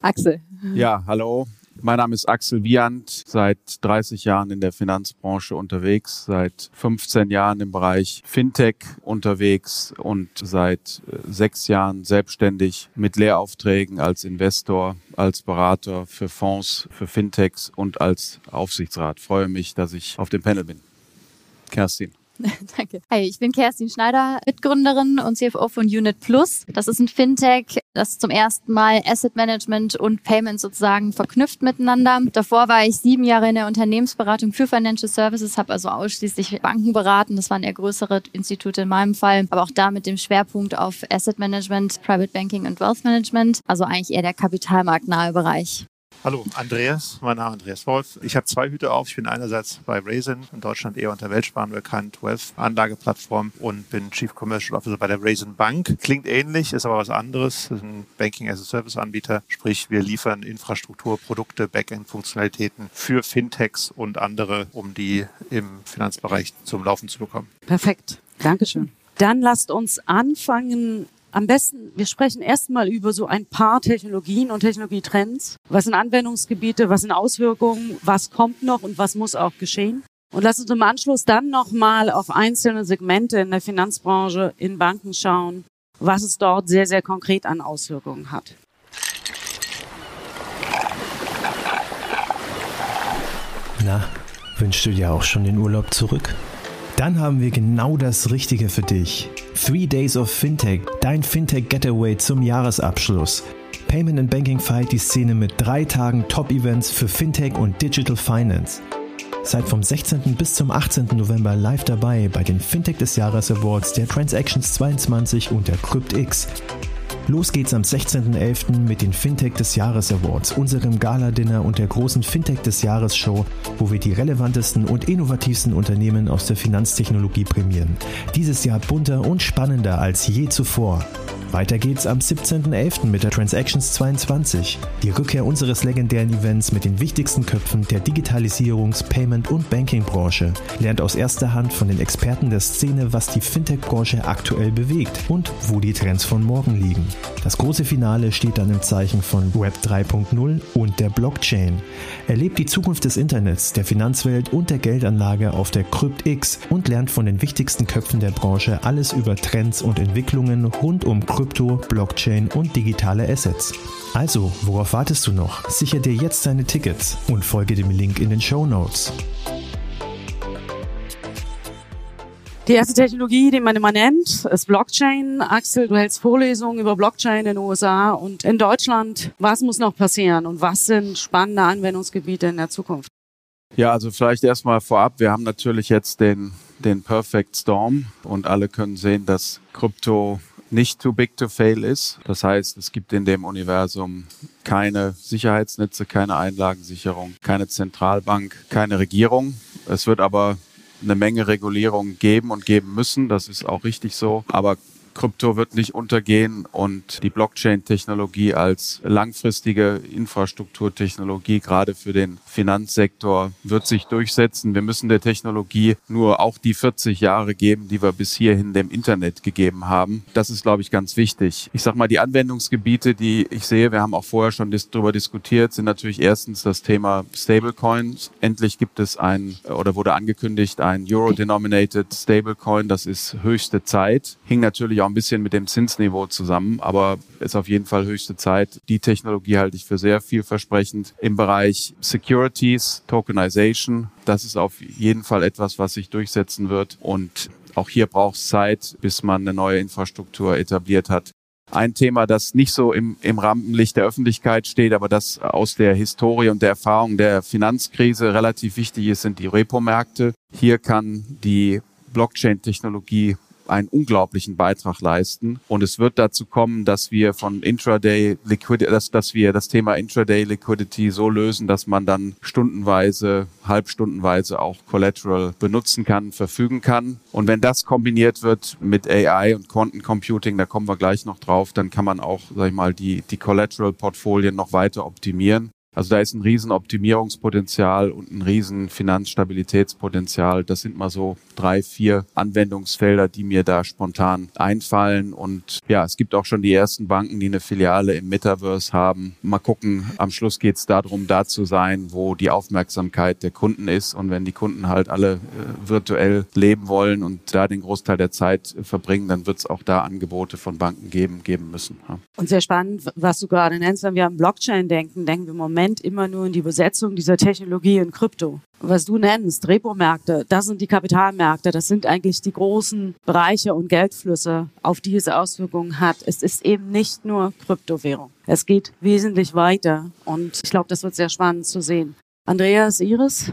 [0.00, 0.40] Axel.
[0.74, 1.46] Ja, hallo.
[1.80, 7.60] Mein Name ist Axel Wiant, seit 30 Jahren in der Finanzbranche unterwegs, seit 15 Jahren
[7.60, 15.42] im Bereich Fintech unterwegs und seit äh, sechs Jahren selbstständig mit Lehraufträgen als Investor, als
[15.42, 19.20] Berater für Fonds, für Fintechs und als Aufsichtsrat.
[19.20, 20.80] Ich freue mich, dass ich auf dem Panel bin.
[21.70, 22.12] Kerstin.
[22.76, 23.00] Danke.
[23.10, 26.64] Hi, ich bin Kerstin Schneider, Mitgründerin und CFO von Unit Plus.
[26.68, 32.20] Das ist ein Fintech, das zum ersten Mal Asset Management und Payment sozusagen verknüpft miteinander.
[32.32, 36.92] Davor war ich sieben Jahre in der Unternehmensberatung für Financial Services, habe also ausschließlich Banken
[36.92, 37.36] beraten.
[37.36, 41.02] Das waren eher größere Institute in meinem Fall, aber auch da mit dem Schwerpunkt auf
[41.10, 43.60] Asset Management, Private Banking und Wealth Management.
[43.66, 45.86] Also eigentlich eher der kapitalmarktnahe Bereich.
[46.24, 48.18] Hallo, Andreas, mein Name ist Andreas Wolf.
[48.22, 49.08] Ich habe zwei Hüte auf.
[49.08, 54.34] Ich bin einerseits bei Raisin, in Deutschland eher unter Weltsparen bekannt, Wealth-Anlageplattform und bin Chief
[54.34, 55.96] Commercial Officer bei der Raisin Bank.
[56.00, 57.68] Klingt ähnlich, ist aber was anderes.
[57.68, 64.94] Das ist ein Banking-as-a-Service-Anbieter, sprich wir liefern Infrastruktur, Produkte, Backend-Funktionalitäten für Fintechs und andere, um
[64.94, 67.46] die im Finanzbereich zum Laufen zu bekommen.
[67.64, 68.90] Perfekt, Dankeschön.
[69.18, 74.60] Dann lasst uns anfangen, am besten, wir sprechen erstmal über so ein paar Technologien und
[74.60, 75.56] Technologietrends.
[75.68, 80.02] Was sind Anwendungsgebiete, was sind Auswirkungen, was kommt noch und was muss auch geschehen?
[80.32, 85.14] Und lass uns im Anschluss dann nochmal auf einzelne Segmente in der Finanzbranche, in Banken
[85.14, 85.64] schauen,
[86.00, 88.54] was es dort sehr, sehr konkret an Auswirkungen hat.
[93.84, 94.06] Na,
[94.58, 96.34] wünschst du dir auch schon den Urlaub zurück?
[96.98, 99.30] Dann haben wir genau das Richtige für dich.
[99.54, 103.44] Three Days of Fintech, dein Fintech Getaway zum Jahresabschluss.
[103.86, 108.82] Payment and Banking feiert die Szene mit drei Tagen Top-Events für Fintech und Digital Finance.
[109.44, 110.34] Seid vom 16.
[110.34, 111.06] bis zum 18.
[111.14, 116.48] November live dabei bei den Fintech des Jahres Awards der Transactions 22 und der CryptX.
[117.28, 118.78] Los geht's am 16.11.
[118.78, 123.44] mit den Fintech des Jahres Awards, unserem Gala-Dinner und der großen Fintech des Jahres Show,
[123.76, 127.98] wo wir die relevantesten und innovativsten Unternehmen aus der Finanztechnologie prämieren.
[128.34, 131.04] Dieses Jahr bunter und spannender als je zuvor.
[131.50, 133.06] Weiter geht's am 17.11.
[133.06, 139.02] mit der Transactions 22, die Rückkehr unseres legendären Events mit den wichtigsten Köpfen der Digitalisierungs-,
[139.02, 140.52] Payment- und Banking-Branche.
[140.78, 145.50] Lernt aus erster Hand von den Experten der Szene, was die Fintech-Branche aktuell bewegt und
[145.68, 147.06] wo die Trends von morgen liegen.
[147.44, 151.80] Das große Finale steht dann im Zeichen von Web 3.0 und der Blockchain.
[152.26, 157.10] Erlebt die Zukunft des Internets, der Finanzwelt und der Geldanlage auf der CryptX und lernt
[157.10, 162.48] von den wichtigsten Köpfen der Branche alles über Trends und Entwicklungen rund um Krypto, Blockchain
[162.52, 163.72] und digitale Assets.
[164.12, 165.70] Also, worauf wartest du noch?
[165.70, 169.12] Sicher dir jetzt deine Tickets und folge dem Link in den Show Notes.
[172.66, 175.40] Die erste Technologie, die man immer nennt, ist Blockchain.
[175.40, 179.30] Axel, du hältst Vorlesungen über Blockchain in den USA und in Deutschland.
[179.38, 183.12] Was muss noch passieren und was sind spannende Anwendungsgebiete in der Zukunft?
[183.76, 185.20] Ja, also vielleicht erstmal vorab.
[185.20, 186.50] Wir haben natürlich jetzt den,
[186.80, 190.40] den Perfect Storm und alle können sehen, dass Krypto
[190.70, 192.18] nicht too big to fail ist.
[192.24, 194.24] Das heißt, es gibt in dem Universum
[194.64, 199.54] keine Sicherheitsnetze, keine Einlagensicherung, keine Zentralbank, keine Regierung.
[199.86, 200.58] Es wird aber
[201.02, 203.28] eine Menge Regulierung geben und geben müssen.
[203.28, 204.44] Das ist auch richtig so.
[204.48, 204.76] Aber
[205.14, 213.86] Krypto wird nicht untergehen und die Blockchain-Technologie als langfristige Infrastrukturtechnologie gerade für den Finanzsektor wird
[213.86, 214.74] sich durchsetzen.
[214.74, 218.90] Wir müssen der Technologie nur auch die 40 Jahre geben, die wir bis hierhin dem
[218.90, 220.24] Internet gegeben haben.
[220.34, 221.70] Das ist, glaube ich, ganz wichtig.
[221.72, 225.72] Ich sage mal, die Anwendungsgebiete, die ich sehe, wir haben auch vorher schon darüber diskutiert,
[225.72, 228.30] sind natürlich erstens das Thema Stablecoins.
[228.40, 232.88] Endlich gibt es ein oder wurde angekündigt ein Euro-denominated Stablecoin.
[232.88, 234.36] Das ist höchste Zeit.
[234.44, 238.36] Hing natürlich auch ein bisschen mit dem Zinsniveau zusammen, aber ist auf jeden Fall höchste
[238.36, 238.80] Zeit.
[238.88, 241.14] Die Technologie halte ich für sehr vielversprechend.
[241.20, 246.98] Im Bereich Securities, Tokenization, das ist auf jeden Fall etwas, was sich durchsetzen wird.
[247.00, 251.32] Und auch hier braucht es Zeit, bis man eine neue Infrastruktur etabliert hat.
[251.70, 255.94] Ein Thema, das nicht so im, im Rampenlicht der Öffentlichkeit steht, aber das aus der
[255.94, 260.32] Historie und der Erfahrung der Finanzkrise relativ wichtig ist, sind die Repo-Märkte.
[260.52, 261.82] Hier kann die
[262.14, 263.36] Blockchain-Technologie
[263.70, 265.60] einen unglaublichen Beitrag leisten.
[265.68, 269.94] Und es wird dazu kommen, dass wir von Intraday Liquidity, dass, dass wir das Thema
[269.94, 277.20] Intraday Liquidity so lösen, dass man dann stundenweise, halbstundenweise auch Collateral benutzen kann, verfügen kann.
[277.32, 281.72] Und wenn das kombiniert wird mit AI und Quantencomputing, da kommen wir gleich noch drauf,
[281.72, 285.70] dann kann man auch, sag ich mal, die, die Collateral-Portfolien noch weiter optimieren.
[285.94, 290.62] Also da ist ein riesen Optimierungspotenzial und ein riesen Finanzstabilitätspotenzial.
[290.62, 295.32] Das sind mal so drei, vier Anwendungsfelder, die mir da spontan einfallen.
[295.32, 299.34] Und ja, es gibt auch schon die ersten Banken, die eine Filiale im Metaverse haben.
[299.42, 303.88] Mal gucken, am Schluss geht es darum, da zu sein, wo die Aufmerksamkeit der Kunden
[303.88, 304.14] ist.
[304.14, 308.30] Und wenn die Kunden halt alle äh, virtuell leben wollen und da den Großteil der
[308.30, 311.96] Zeit verbringen, dann wird es auch da Angebote von Banken geben, geben müssen.
[312.08, 312.18] Ja.
[312.36, 315.56] Und sehr spannend, was du gerade nennst, wenn wir an Blockchain denken, denken wir im
[315.56, 318.60] Moment immer nur in die Besetzung dieser Technologie in Krypto.
[318.80, 323.88] Was du nennst, Repo-Märkte, das sind die Kapitalmärkte, das sind eigentlich die großen Bereiche und
[323.88, 326.16] Geldflüsse, auf die es Auswirkungen hat.
[326.26, 328.30] Es ist eben nicht nur Kryptowährung.
[328.46, 332.14] Es geht wesentlich weiter und ich glaube, das wird sehr spannend zu sehen.
[332.46, 333.52] Andreas, Iris?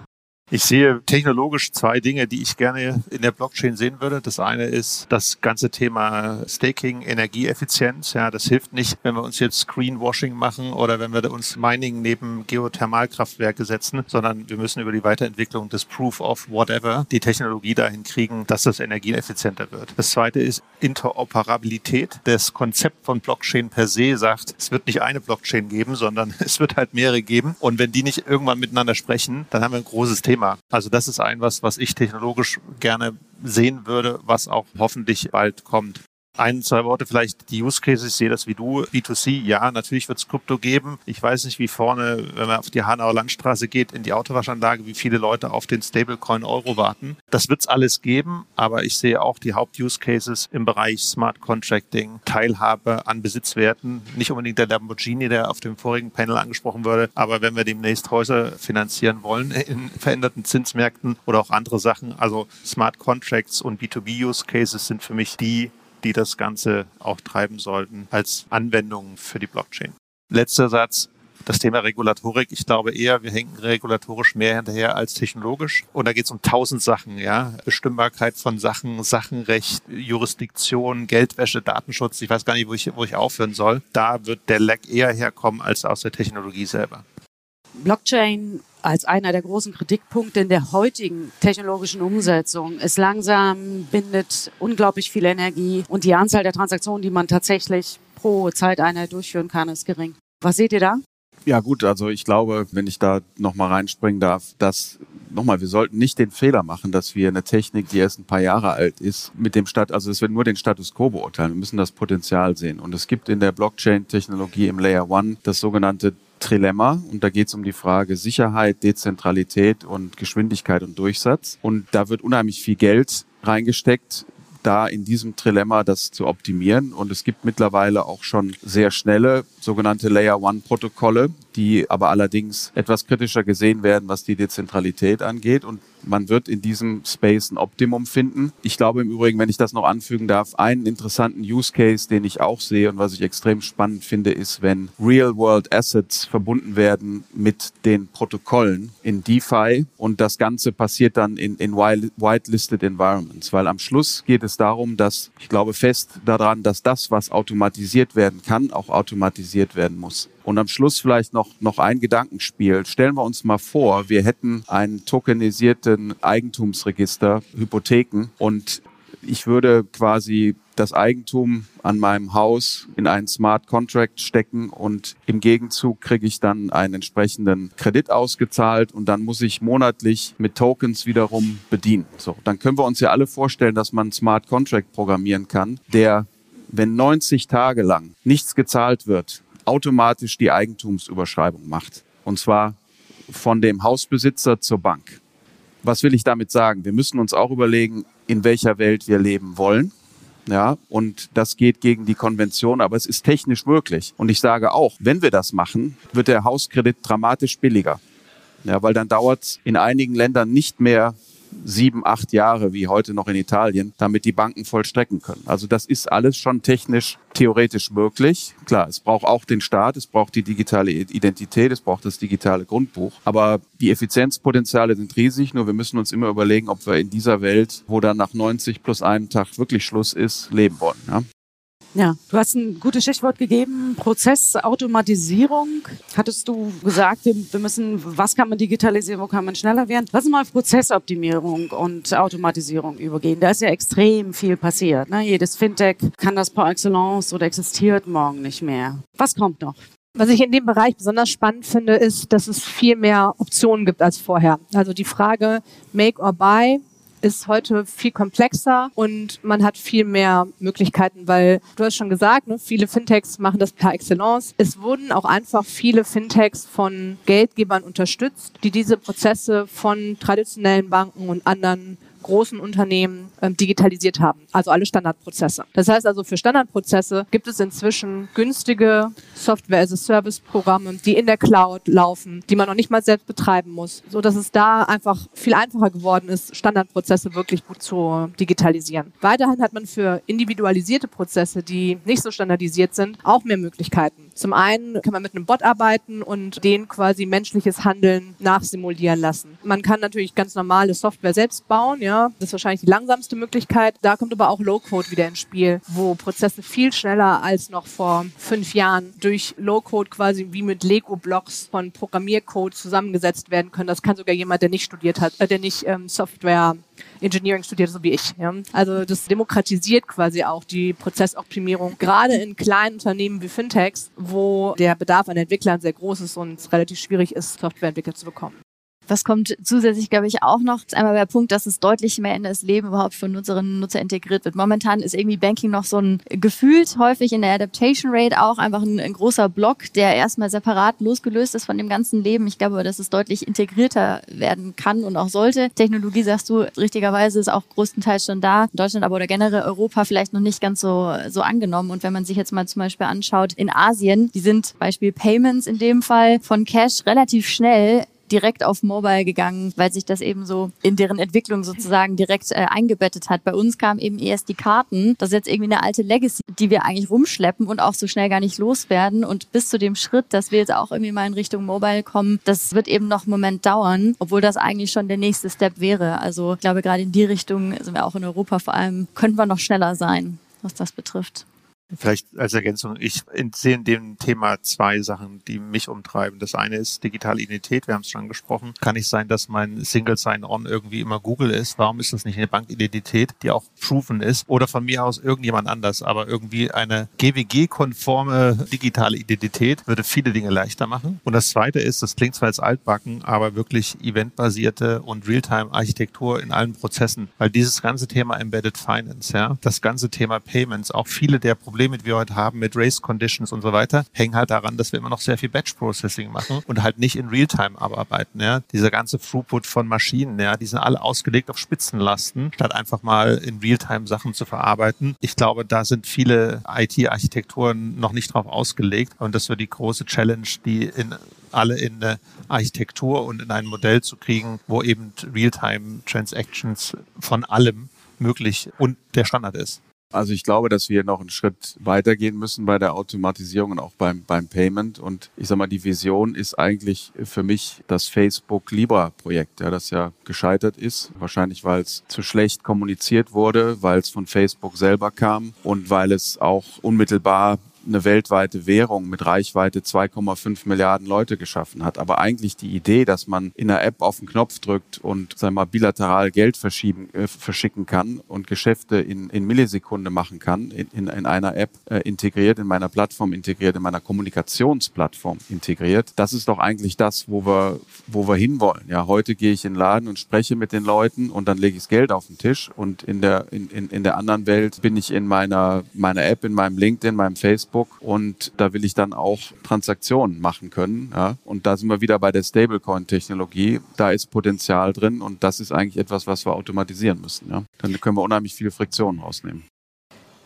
[0.51, 4.21] Ich sehe technologisch zwei Dinge, die ich gerne in der Blockchain sehen würde.
[4.21, 8.13] Das eine ist das ganze Thema Staking, Energieeffizienz.
[8.13, 12.03] Ja, das hilft nicht, wenn wir uns jetzt Greenwashing machen oder wenn wir uns Mining
[12.03, 17.73] neben Geothermalkraftwerke setzen, sondern wir müssen über die Weiterentwicklung des Proof of Whatever die Technologie
[17.73, 19.95] dahin kriegen, dass das energieeffizienter wird.
[19.97, 22.19] Das zweite ist Interoperabilität.
[22.25, 26.59] Das Konzept von Blockchain per se sagt, es wird nicht eine Blockchain geben, sondern es
[26.59, 27.55] wird halt mehrere geben.
[27.59, 30.34] Und wenn die nicht irgendwann miteinander sprechen, dann haben wir ein großes Thema.
[30.35, 30.57] Thema.
[30.69, 35.63] Also das ist ein was, was ich technologisch gerne sehen würde, was auch hoffentlich bald
[35.63, 36.01] kommt.
[36.37, 40.09] Ein, zwei Worte vielleicht, die Use Cases, ich sehe das wie du, B2C, ja, natürlich
[40.09, 40.99] wird es Krypto geben.
[41.05, 44.85] Ich weiß nicht, wie vorne, wenn man auf die Hanauer Landstraße geht, in die Autowaschanlage,
[44.85, 47.17] wie viele Leute auf den Stablecoin Euro warten.
[47.29, 51.39] Das wird es alles geben, aber ich sehe auch die Haupt-Use Cases im Bereich Smart
[51.39, 57.09] Contracting, Teilhabe an Besitzwerten, nicht unbedingt der Lamborghini, der auf dem vorigen Panel angesprochen wurde,
[57.15, 62.47] aber wenn wir demnächst Häuser finanzieren wollen in veränderten Zinsmärkten oder auch andere Sachen, also
[62.65, 65.71] Smart Contracts und B2B Use Cases sind für mich die,
[66.05, 69.93] die das Ganze auch treiben sollten als Anwendung für die Blockchain.
[70.29, 71.09] Letzter Satz.
[71.43, 75.83] Das Thema Regulatorik, ich glaube eher, wir hängen regulatorisch mehr hinterher als technologisch.
[75.93, 77.53] Und da geht es um tausend Sachen, ja.
[77.65, 82.21] Bestimmbarkeit von Sachen, Sachenrecht, Jurisdiktion, Geldwäsche, Datenschutz.
[82.21, 83.83] Ich weiß gar nicht, wo ich, wo ich aufhören soll.
[83.93, 87.03] Da wird der Lag eher herkommen als aus der Technologie selber.
[87.83, 95.09] Blockchain als einer der großen Kritikpunkte in der heutigen technologischen Umsetzung ist langsam, bindet unglaublich
[95.11, 99.85] viel Energie und die Anzahl der Transaktionen, die man tatsächlich pro Zeiteinheit durchführen kann, ist
[99.85, 100.15] gering.
[100.41, 100.97] Was seht ihr da?
[101.45, 104.97] Ja gut, also ich glaube, wenn ich da nochmal reinspringen darf, dass
[105.29, 108.39] nochmal, wir sollten nicht den Fehler machen, dass wir eine Technik, die erst ein paar
[108.39, 111.51] Jahre alt ist, mit dem Stat, also es wird nur den Status quo beurteilen.
[111.51, 112.79] Wir müssen das Potenzial sehen.
[112.79, 117.47] Und es gibt in der Blockchain-Technologie im Layer One das sogenannte Trilemma und da geht
[117.47, 121.57] es um die Frage Sicherheit, Dezentralität und Geschwindigkeit und Durchsatz.
[121.61, 124.25] Und da wird unheimlich viel Geld reingesteckt,
[124.63, 126.93] da in diesem Trilemma das zu optimieren.
[126.93, 132.71] Und es gibt mittlerweile auch schon sehr schnelle sogenannte Layer One Protokolle, die aber allerdings
[132.75, 135.63] etwas kritischer gesehen werden, was die Dezentralität angeht.
[135.65, 138.51] Und man wird in diesem Space ein Optimum finden.
[138.61, 142.23] Ich glaube im Übrigen, wenn ich das noch anfügen darf, einen interessanten Use Case, den
[142.23, 147.23] ich auch sehe und was ich extrem spannend finde, ist, wenn Real-World Assets verbunden werden
[147.33, 153.67] mit den Protokollen in DeFi und das Ganze passiert dann in, in whitelisted Environments, weil
[153.67, 158.41] am Schluss geht es darum, dass ich glaube fest daran, dass das, was automatisiert werden
[158.45, 160.29] kann, auch automatisiert werden muss.
[160.45, 162.85] Und am Schluss vielleicht noch, noch ein Gedankenspiel.
[162.85, 168.81] Stellen wir uns mal vor, wir hätten einen tokenisierten Eigentumsregister, Hypotheken und
[169.27, 175.39] ich würde quasi das Eigentum an meinem Haus in einen Smart Contract stecken und im
[175.39, 181.05] Gegenzug kriege ich dann einen entsprechenden Kredit ausgezahlt und dann muss ich monatlich mit Tokens
[181.05, 182.05] wiederum bedienen.
[182.17, 185.79] So, dann können wir uns ja alle vorstellen, dass man einen Smart Contract programmieren kann,
[185.91, 186.27] der
[186.67, 192.03] wenn 90 Tage lang nichts gezahlt wird, automatisch die Eigentumsüberschreibung macht.
[192.23, 192.73] Und zwar
[193.29, 195.21] von dem Hausbesitzer zur Bank.
[195.83, 196.85] Was will ich damit sagen?
[196.85, 199.91] Wir müssen uns auch überlegen, in welcher Welt wir leben wollen.
[200.47, 204.13] Ja, und das geht gegen die Konvention, aber es ist technisch möglich.
[204.17, 207.99] Und ich sage auch, wenn wir das machen, wird der Hauskredit dramatisch billiger.
[208.63, 211.15] Ja, weil dann dauert es in einigen Ländern nicht mehr
[211.63, 215.43] sieben, acht Jahre wie heute noch in Italien, damit die Banken vollstrecken können.
[215.45, 218.53] Also das ist alles schon technisch, theoretisch möglich.
[218.65, 222.65] Klar, es braucht auch den Staat, es braucht die digitale Identität, es braucht das digitale
[222.65, 223.13] Grundbuch.
[223.23, 227.41] Aber die Effizienzpotenziale sind riesig, nur wir müssen uns immer überlegen, ob wir in dieser
[227.41, 230.97] Welt, wo dann nach 90 plus einem Tag wirklich Schluss ist, leben wollen.
[231.07, 231.23] Ja?
[231.95, 235.87] Ja, du hast ein gutes Stichwort gegeben, Prozessautomatisierung.
[236.17, 240.05] Hattest du gesagt, wir, wir, müssen, was kann man digitalisieren, wo kann man schneller werden?
[240.11, 243.39] Lass uns mal auf Prozessoptimierung und Automatisierung übergehen.
[243.39, 245.09] Da ist ja extrem viel passiert.
[245.09, 245.21] Ne?
[245.21, 248.99] Jedes Fintech kann das par excellence oder existiert morgen nicht mehr.
[249.17, 249.75] Was kommt noch?
[250.17, 254.01] Was ich in dem Bereich besonders spannend finde, ist, dass es viel mehr Optionen gibt
[254.01, 254.59] als vorher.
[254.73, 255.59] Also die Frage
[255.93, 256.81] Make or Buy
[257.25, 262.47] ist heute viel komplexer und man hat viel mehr Möglichkeiten, weil du hast schon gesagt,
[262.47, 264.53] ne, viele Fintechs machen das per Excellence.
[264.59, 271.27] Es wurden auch einfach viele Fintechs von Geldgebern unterstützt, die diese Prozesse von traditionellen Banken
[271.29, 275.65] und anderen großen Unternehmen ähm, digitalisiert haben, also alle Standardprozesse.
[275.73, 282.43] Das heißt also, für Standardprozesse gibt es inzwischen günstige Software-as-a-Service-Programme, die in der Cloud laufen,
[282.49, 285.91] die man noch nicht mal selbst betreiben muss, so dass es da einfach viel einfacher
[285.91, 289.13] geworden ist, Standardprozesse wirklich gut zu digitalisieren.
[289.21, 294.31] Weiterhin hat man für individualisierte Prozesse, die nicht so standardisiert sind, auch mehr Möglichkeiten.
[294.33, 299.57] Zum einen kann man mit einem Bot arbeiten und den quasi menschliches Handeln nachsimulieren lassen.
[299.63, 302.14] Man kann natürlich ganz normale Software selbst bauen, ja.
[302.39, 303.95] Das ist wahrscheinlich die langsamste Möglichkeit.
[304.01, 308.25] Da kommt aber auch Low-Code wieder ins Spiel, wo Prozesse viel schneller als noch vor
[308.37, 313.87] fünf Jahren durch Low-Code quasi wie mit Lego-Blocks von Programmiercode zusammengesetzt werden können.
[313.87, 316.75] Das kann sogar jemand, der nicht studiert hat, äh, der nicht ähm, Software
[317.21, 318.33] Engineering studiert, so wie ich.
[318.37, 318.53] Ja.
[318.71, 324.95] Also das demokratisiert quasi auch die Prozessoptimierung, gerade in kleinen Unternehmen wie Fintechs, wo der
[324.95, 328.55] Bedarf an Entwicklern sehr groß ist und es relativ schwierig ist, Softwareentwickler zu bekommen.
[329.07, 330.81] Was kommt zusätzlich, glaube ich, auch noch?
[330.93, 334.01] Einmal der Punkt, dass es deutlich mehr in das Leben überhaupt von Nutzerinnen und Nutzer
[334.01, 334.55] integriert wird.
[334.55, 338.81] Momentan ist irgendwie Banking noch so ein gefühlt häufig in der Adaptation Rate auch einfach
[338.81, 342.47] ein, ein großer Block, der erstmal separat losgelöst ist von dem ganzen Leben.
[342.47, 345.69] Ich glaube, dass es deutlich integrierter werden kann und auch sollte.
[345.75, 348.67] Technologie, sagst du, richtigerweise ist auch größtenteils schon da.
[348.73, 351.91] Deutschland aber oder generell Europa vielleicht noch nicht ganz so, so angenommen.
[351.91, 355.67] Und wenn man sich jetzt mal zum Beispiel anschaut, in Asien, die sind Beispiel Payments
[355.67, 360.45] in dem Fall von Cash relativ schnell direkt auf Mobile gegangen, weil sich das eben
[360.45, 363.43] so in deren Entwicklung sozusagen direkt äh, eingebettet hat.
[363.43, 365.15] Bei uns kamen eben erst die Karten.
[365.17, 368.29] Das ist jetzt irgendwie eine alte Legacy, die wir eigentlich rumschleppen und auch so schnell
[368.29, 369.23] gar nicht loswerden.
[369.23, 372.39] Und bis zu dem Schritt, dass wir jetzt auch irgendwie mal in Richtung Mobile kommen,
[372.45, 376.19] das wird eben noch einen Moment dauern, obwohl das eigentlich schon der nächste Step wäre.
[376.19, 379.35] Also ich glaube, gerade in die Richtung sind wir auch in Europa vor allem, können
[379.35, 381.45] wir noch schneller sein, was das betrifft.
[381.95, 383.21] Vielleicht als Ergänzung, ich
[383.53, 386.39] sehe in dem Thema zwei Sachen, die mich umtreiben.
[386.39, 388.73] Das eine ist digitale Identität, wir haben es schon angesprochen.
[388.81, 391.77] Kann nicht sein, dass mein Single Sign-On irgendwie immer Google ist.
[391.77, 394.49] Warum ist das nicht eine Bankidentität, die auch proven ist?
[394.49, 400.49] Oder von mir aus irgendjemand anders, aber irgendwie eine GWG-konforme digitale Identität würde viele Dinge
[400.49, 401.19] leichter machen.
[401.23, 406.51] Und das zweite ist, das klingt zwar jetzt altbacken, aber wirklich eventbasierte und Realtime-Architektur in
[406.51, 407.29] allen Prozessen.
[407.37, 411.74] Weil dieses ganze Thema Embedded Finance, ja, das ganze Thema Payments, auch viele der Probleme,
[411.75, 414.93] Probleme, die wir heute haben mit Race Conditions und so weiter, hängen halt daran, dass
[414.93, 418.39] wir immer noch sehr viel Batch Processing machen und halt nicht in Realtime arbeiten.
[418.39, 418.61] Ja.
[418.71, 423.39] Dieser ganze Throughput von Maschinen, ja, die sind alle ausgelegt auf Spitzenlasten, statt einfach mal
[423.39, 425.17] in Realtime Sachen zu verarbeiten.
[425.19, 430.05] Ich glaube, da sind viele IT-Architekturen noch nicht drauf ausgelegt und das wird die große
[430.05, 431.13] Challenge, die in
[431.51, 437.43] alle in eine Architektur und in ein Modell zu kriegen, wo eben Realtime Transactions von
[437.43, 439.81] allem möglich und der Standard ist.
[440.15, 443.91] Also ich glaube, dass wir noch einen Schritt weitergehen müssen bei der Automatisierung und auch
[443.97, 444.97] beim, beim Payment.
[444.97, 449.69] Und ich sage mal, die Vision ist eigentlich für mich das Facebook Libra Projekt, ja,
[449.69, 451.11] das ja gescheitert ist.
[451.19, 456.11] Wahrscheinlich, weil es zu schlecht kommuniziert wurde, weil es von Facebook selber kam und weil
[456.11, 461.97] es auch unmittelbar eine weltweite Währung mit Reichweite 2,5 Milliarden Leute geschaffen hat.
[461.97, 465.55] Aber eigentlich die Idee, dass man in einer App auf den Knopf drückt und sagen
[465.55, 470.71] wir mal, bilateral Geld verschieben, äh, verschicken kann und Geschäfte in, in Millisekunde machen kann,
[470.71, 476.13] in, in, in einer App äh, integriert, in meiner Plattform integriert, in meiner Kommunikationsplattform integriert,
[476.15, 478.85] das ist doch eigentlich das, wo wir, wo wir hinwollen.
[478.87, 481.77] Ja, heute gehe ich in den Laden und spreche mit den Leuten und dann lege
[481.77, 484.81] ich das Geld auf den Tisch und in der, in, in, in der anderen Welt
[484.81, 488.85] bin ich in meiner, meiner App, in meinem LinkedIn, meinem Facebook Facebook und da will
[488.85, 491.11] ich dann auch Transaktionen machen können.
[491.13, 491.35] Ja?
[491.43, 493.81] Und da sind wir wieder bei der Stablecoin-Technologie.
[493.97, 497.49] Da ist Potenzial drin und das ist eigentlich etwas, was wir automatisieren müssen.
[497.49, 497.63] Ja?
[497.79, 499.63] Dann können wir unheimlich viele Friktionen rausnehmen.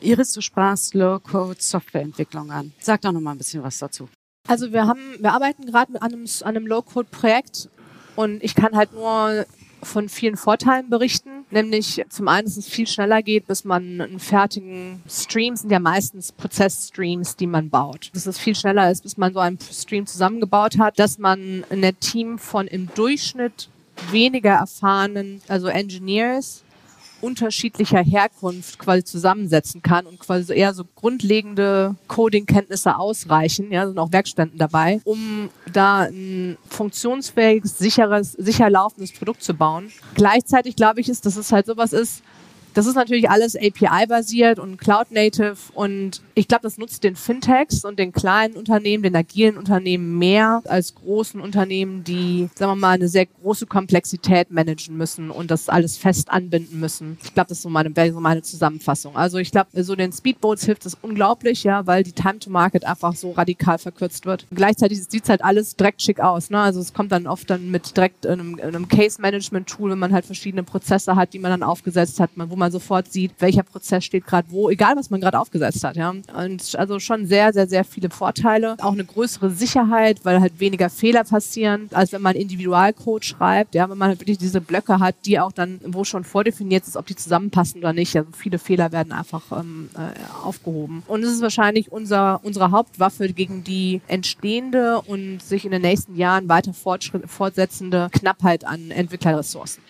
[0.02, 2.72] Iris, du sprachst Low-Code-Softwareentwicklung an.
[2.80, 4.08] Sag doch noch mal ein bisschen was dazu.
[4.48, 7.70] Also wir haben, wir arbeiten gerade an einem, an einem Low-Code-Projekt
[8.16, 9.46] und ich kann halt nur
[9.84, 11.46] von vielen Vorteilen berichten.
[11.52, 15.80] Nämlich zum einen, dass es viel schneller geht, bis man einen fertigen Stream, sind ja
[15.80, 18.12] meistens Prozessstreams, die man baut.
[18.14, 22.00] Dass es viel schneller ist, bis man so einen Stream zusammengebaut hat, dass man ein
[22.00, 23.70] Team von im Durchschnitt
[24.12, 26.64] weniger erfahrenen, also Engineers,
[27.22, 34.12] unterschiedlicher Herkunft quasi zusammensetzen kann und quasi eher so grundlegende Coding-Kenntnisse ausreichen, ja, sind auch
[34.12, 39.92] Werkstätten dabei, um da ein funktionsfähiges, sicheres, sicher laufendes Produkt zu bauen.
[40.16, 42.24] Gleichzeitig glaube ich, ist, dass es halt sowas ist,
[42.74, 48.00] das ist natürlich alles API-basiert und Cloud-Native und ich glaube, das nutzt den Fintechs und
[48.00, 53.08] den kleinen Unternehmen, den agilen Unternehmen mehr als großen Unternehmen, die, sagen wir mal, eine
[53.08, 57.18] sehr große Komplexität managen müssen und das alles fest anbinden müssen.
[57.24, 59.16] Ich glaube, das ist so meine, wäre so meine Zusammenfassung.
[59.16, 62.86] Also ich glaube, so den Speedboats hilft es unglaublich, ja, weil die Time to Market
[62.86, 64.46] einfach so radikal verkürzt wird.
[64.52, 66.50] Gleichzeitig sieht es halt alles direkt schick aus.
[66.50, 66.60] Ne?
[66.60, 70.64] Also es kommt dann oft dann mit direkt einem, einem Case-Management-Tool, wenn man halt verschiedene
[70.64, 74.48] Prozesse hat, die man dann aufgesetzt hat, wo man sofort sieht, welcher Prozess steht gerade
[74.52, 75.96] wo, egal was man gerade aufgesetzt hat.
[75.96, 76.10] Ja.
[76.10, 78.76] Und also schon sehr, sehr, sehr viele Vorteile.
[78.82, 83.76] Auch eine größere Sicherheit, weil halt weniger Fehler passieren, als wenn man Individualcode schreibt.
[83.76, 86.98] Ja, wenn man halt wirklich diese Blöcke hat, die auch dann, wo schon vordefiniert ist,
[86.98, 88.16] ob die zusammenpassen oder nicht.
[88.16, 91.04] Also viele Fehler werden einfach ähm, äh, aufgehoben.
[91.08, 96.16] Und es ist wahrscheinlich unser, unsere Hauptwaffe gegen die entstehende und sich in den nächsten
[96.16, 99.82] Jahren weiter fortsetzende Knappheit an Entwicklerressourcen.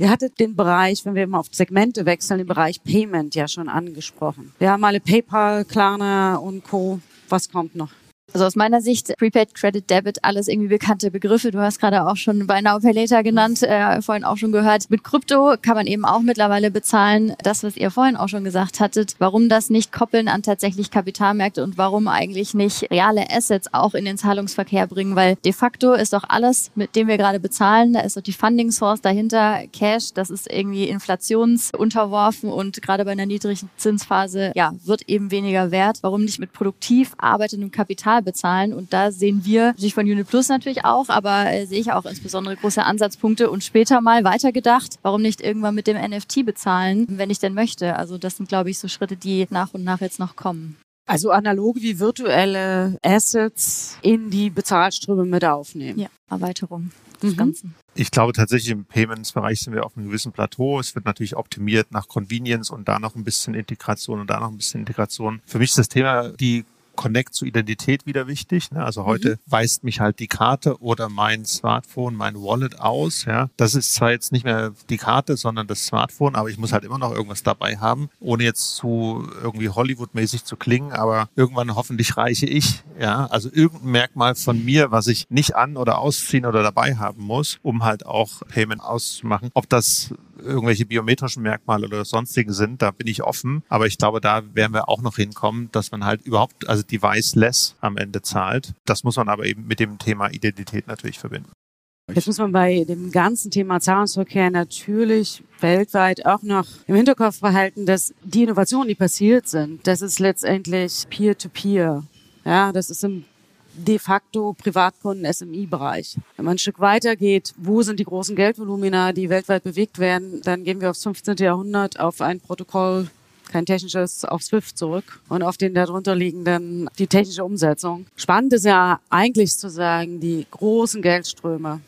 [0.00, 3.68] Ihr hattet den Bereich, wenn wir mal auf Segmente wechseln, den Bereich Payment ja schon
[3.68, 4.50] angesprochen.
[4.58, 7.00] Wir haben alle PayPal, Klarna und Co.
[7.28, 7.90] Was kommt noch?
[8.32, 11.50] Also aus meiner Sicht, Prepaid Credit Debit, alles irgendwie bekannte Begriffe.
[11.50, 14.88] Du hast gerade auch schon bei Now Pay Later genannt, äh, vorhin auch schon gehört.
[14.88, 17.34] Mit Krypto kann man eben auch mittlerweile bezahlen.
[17.42, 21.64] Das, was ihr vorhin auch schon gesagt hattet, warum das nicht koppeln an tatsächlich Kapitalmärkte
[21.64, 26.12] und warum eigentlich nicht reale Assets auch in den Zahlungsverkehr bringen, weil de facto ist
[26.12, 30.12] doch alles, mit dem wir gerade bezahlen, da ist doch die Funding Source dahinter, Cash,
[30.14, 35.98] das ist irgendwie inflationsunterworfen und gerade bei einer niedrigen Zinsphase, ja, wird eben weniger wert.
[36.02, 38.72] Warum nicht mit produktiv arbeitendem Kapital Personal bezahlen.
[38.72, 42.06] Und da sehen wir sich von Unit Plus natürlich auch, aber äh, sehe ich auch
[42.06, 47.30] insbesondere große Ansatzpunkte und später mal weitergedacht, warum nicht irgendwann mit dem NFT bezahlen, wenn
[47.30, 47.96] ich denn möchte.
[47.96, 50.76] Also das sind, glaube ich, so Schritte, die nach und nach jetzt noch kommen.
[51.06, 55.98] Also analog wie virtuelle Assets in die Bezahlströme mit aufnehmen.
[55.98, 56.92] Ja, Erweiterung.
[57.20, 57.36] des Mhm.
[57.36, 57.74] Ganzen?
[57.94, 60.78] Ich glaube tatsächlich im Payments-Bereich sind wir auf einem gewissen Plateau.
[60.78, 64.50] Es wird natürlich optimiert nach Convenience und da noch ein bisschen Integration und da noch
[64.50, 65.42] ein bisschen Integration.
[65.44, 66.64] Für mich ist das Thema die
[67.00, 68.72] Connect zur Identität wieder wichtig.
[68.72, 68.84] Ne?
[68.84, 73.24] Also heute weist mich halt die Karte oder mein Smartphone, mein Wallet aus.
[73.24, 76.74] Ja, das ist zwar jetzt nicht mehr die Karte, sondern das Smartphone, aber ich muss
[76.74, 80.92] halt immer noch irgendwas dabei haben, ohne jetzt zu irgendwie Hollywood-mäßig zu klingen.
[80.92, 82.84] Aber irgendwann hoffentlich reiche ich.
[82.98, 87.22] Ja, also irgendein Merkmal von mir, was ich nicht an oder ausziehen oder dabei haben
[87.22, 89.48] muss, um halt auch Payment auszumachen.
[89.54, 93.62] Ob das irgendwelche biometrischen Merkmale oder sonstigen sind, da bin ich offen.
[93.68, 97.76] Aber ich glaube, da werden wir auch noch hinkommen, dass man halt überhaupt, also device-less
[97.80, 98.74] am Ende zahlt.
[98.84, 101.50] Das muss man aber eben mit dem Thema Identität natürlich verbinden.
[102.12, 107.86] Jetzt muss man bei dem ganzen Thema Zahlungsverkehr natürlich weltweit auch noch im Hinterkopf behalten,
[107.86, 112.02] dass die Innovationen, die passiert sind, das ist letztendlich Peer-to-Peer.
[112.44, 113.24] Ja, das ist im
[113.74, 116.16] de facto Privatkunden-SMI-Bereich.
[116.36, 120.40] Wenn man ein Stück weiter geht, wo sind die großen Geldvolumina, die weltweit bewegt werden,
[120.42, 121.36] dann gehen wir aufs 15.
[121.36, 123.08] Jahrhundert auf ein Protokoll
[123.50, 128.06] kein technisches auf Swift zurück und auf den darunter liegenden die technische Umsetzung.
[128.16, 131.80] Spannend ist ja eigentlich zu sagen, die großen Geldströme,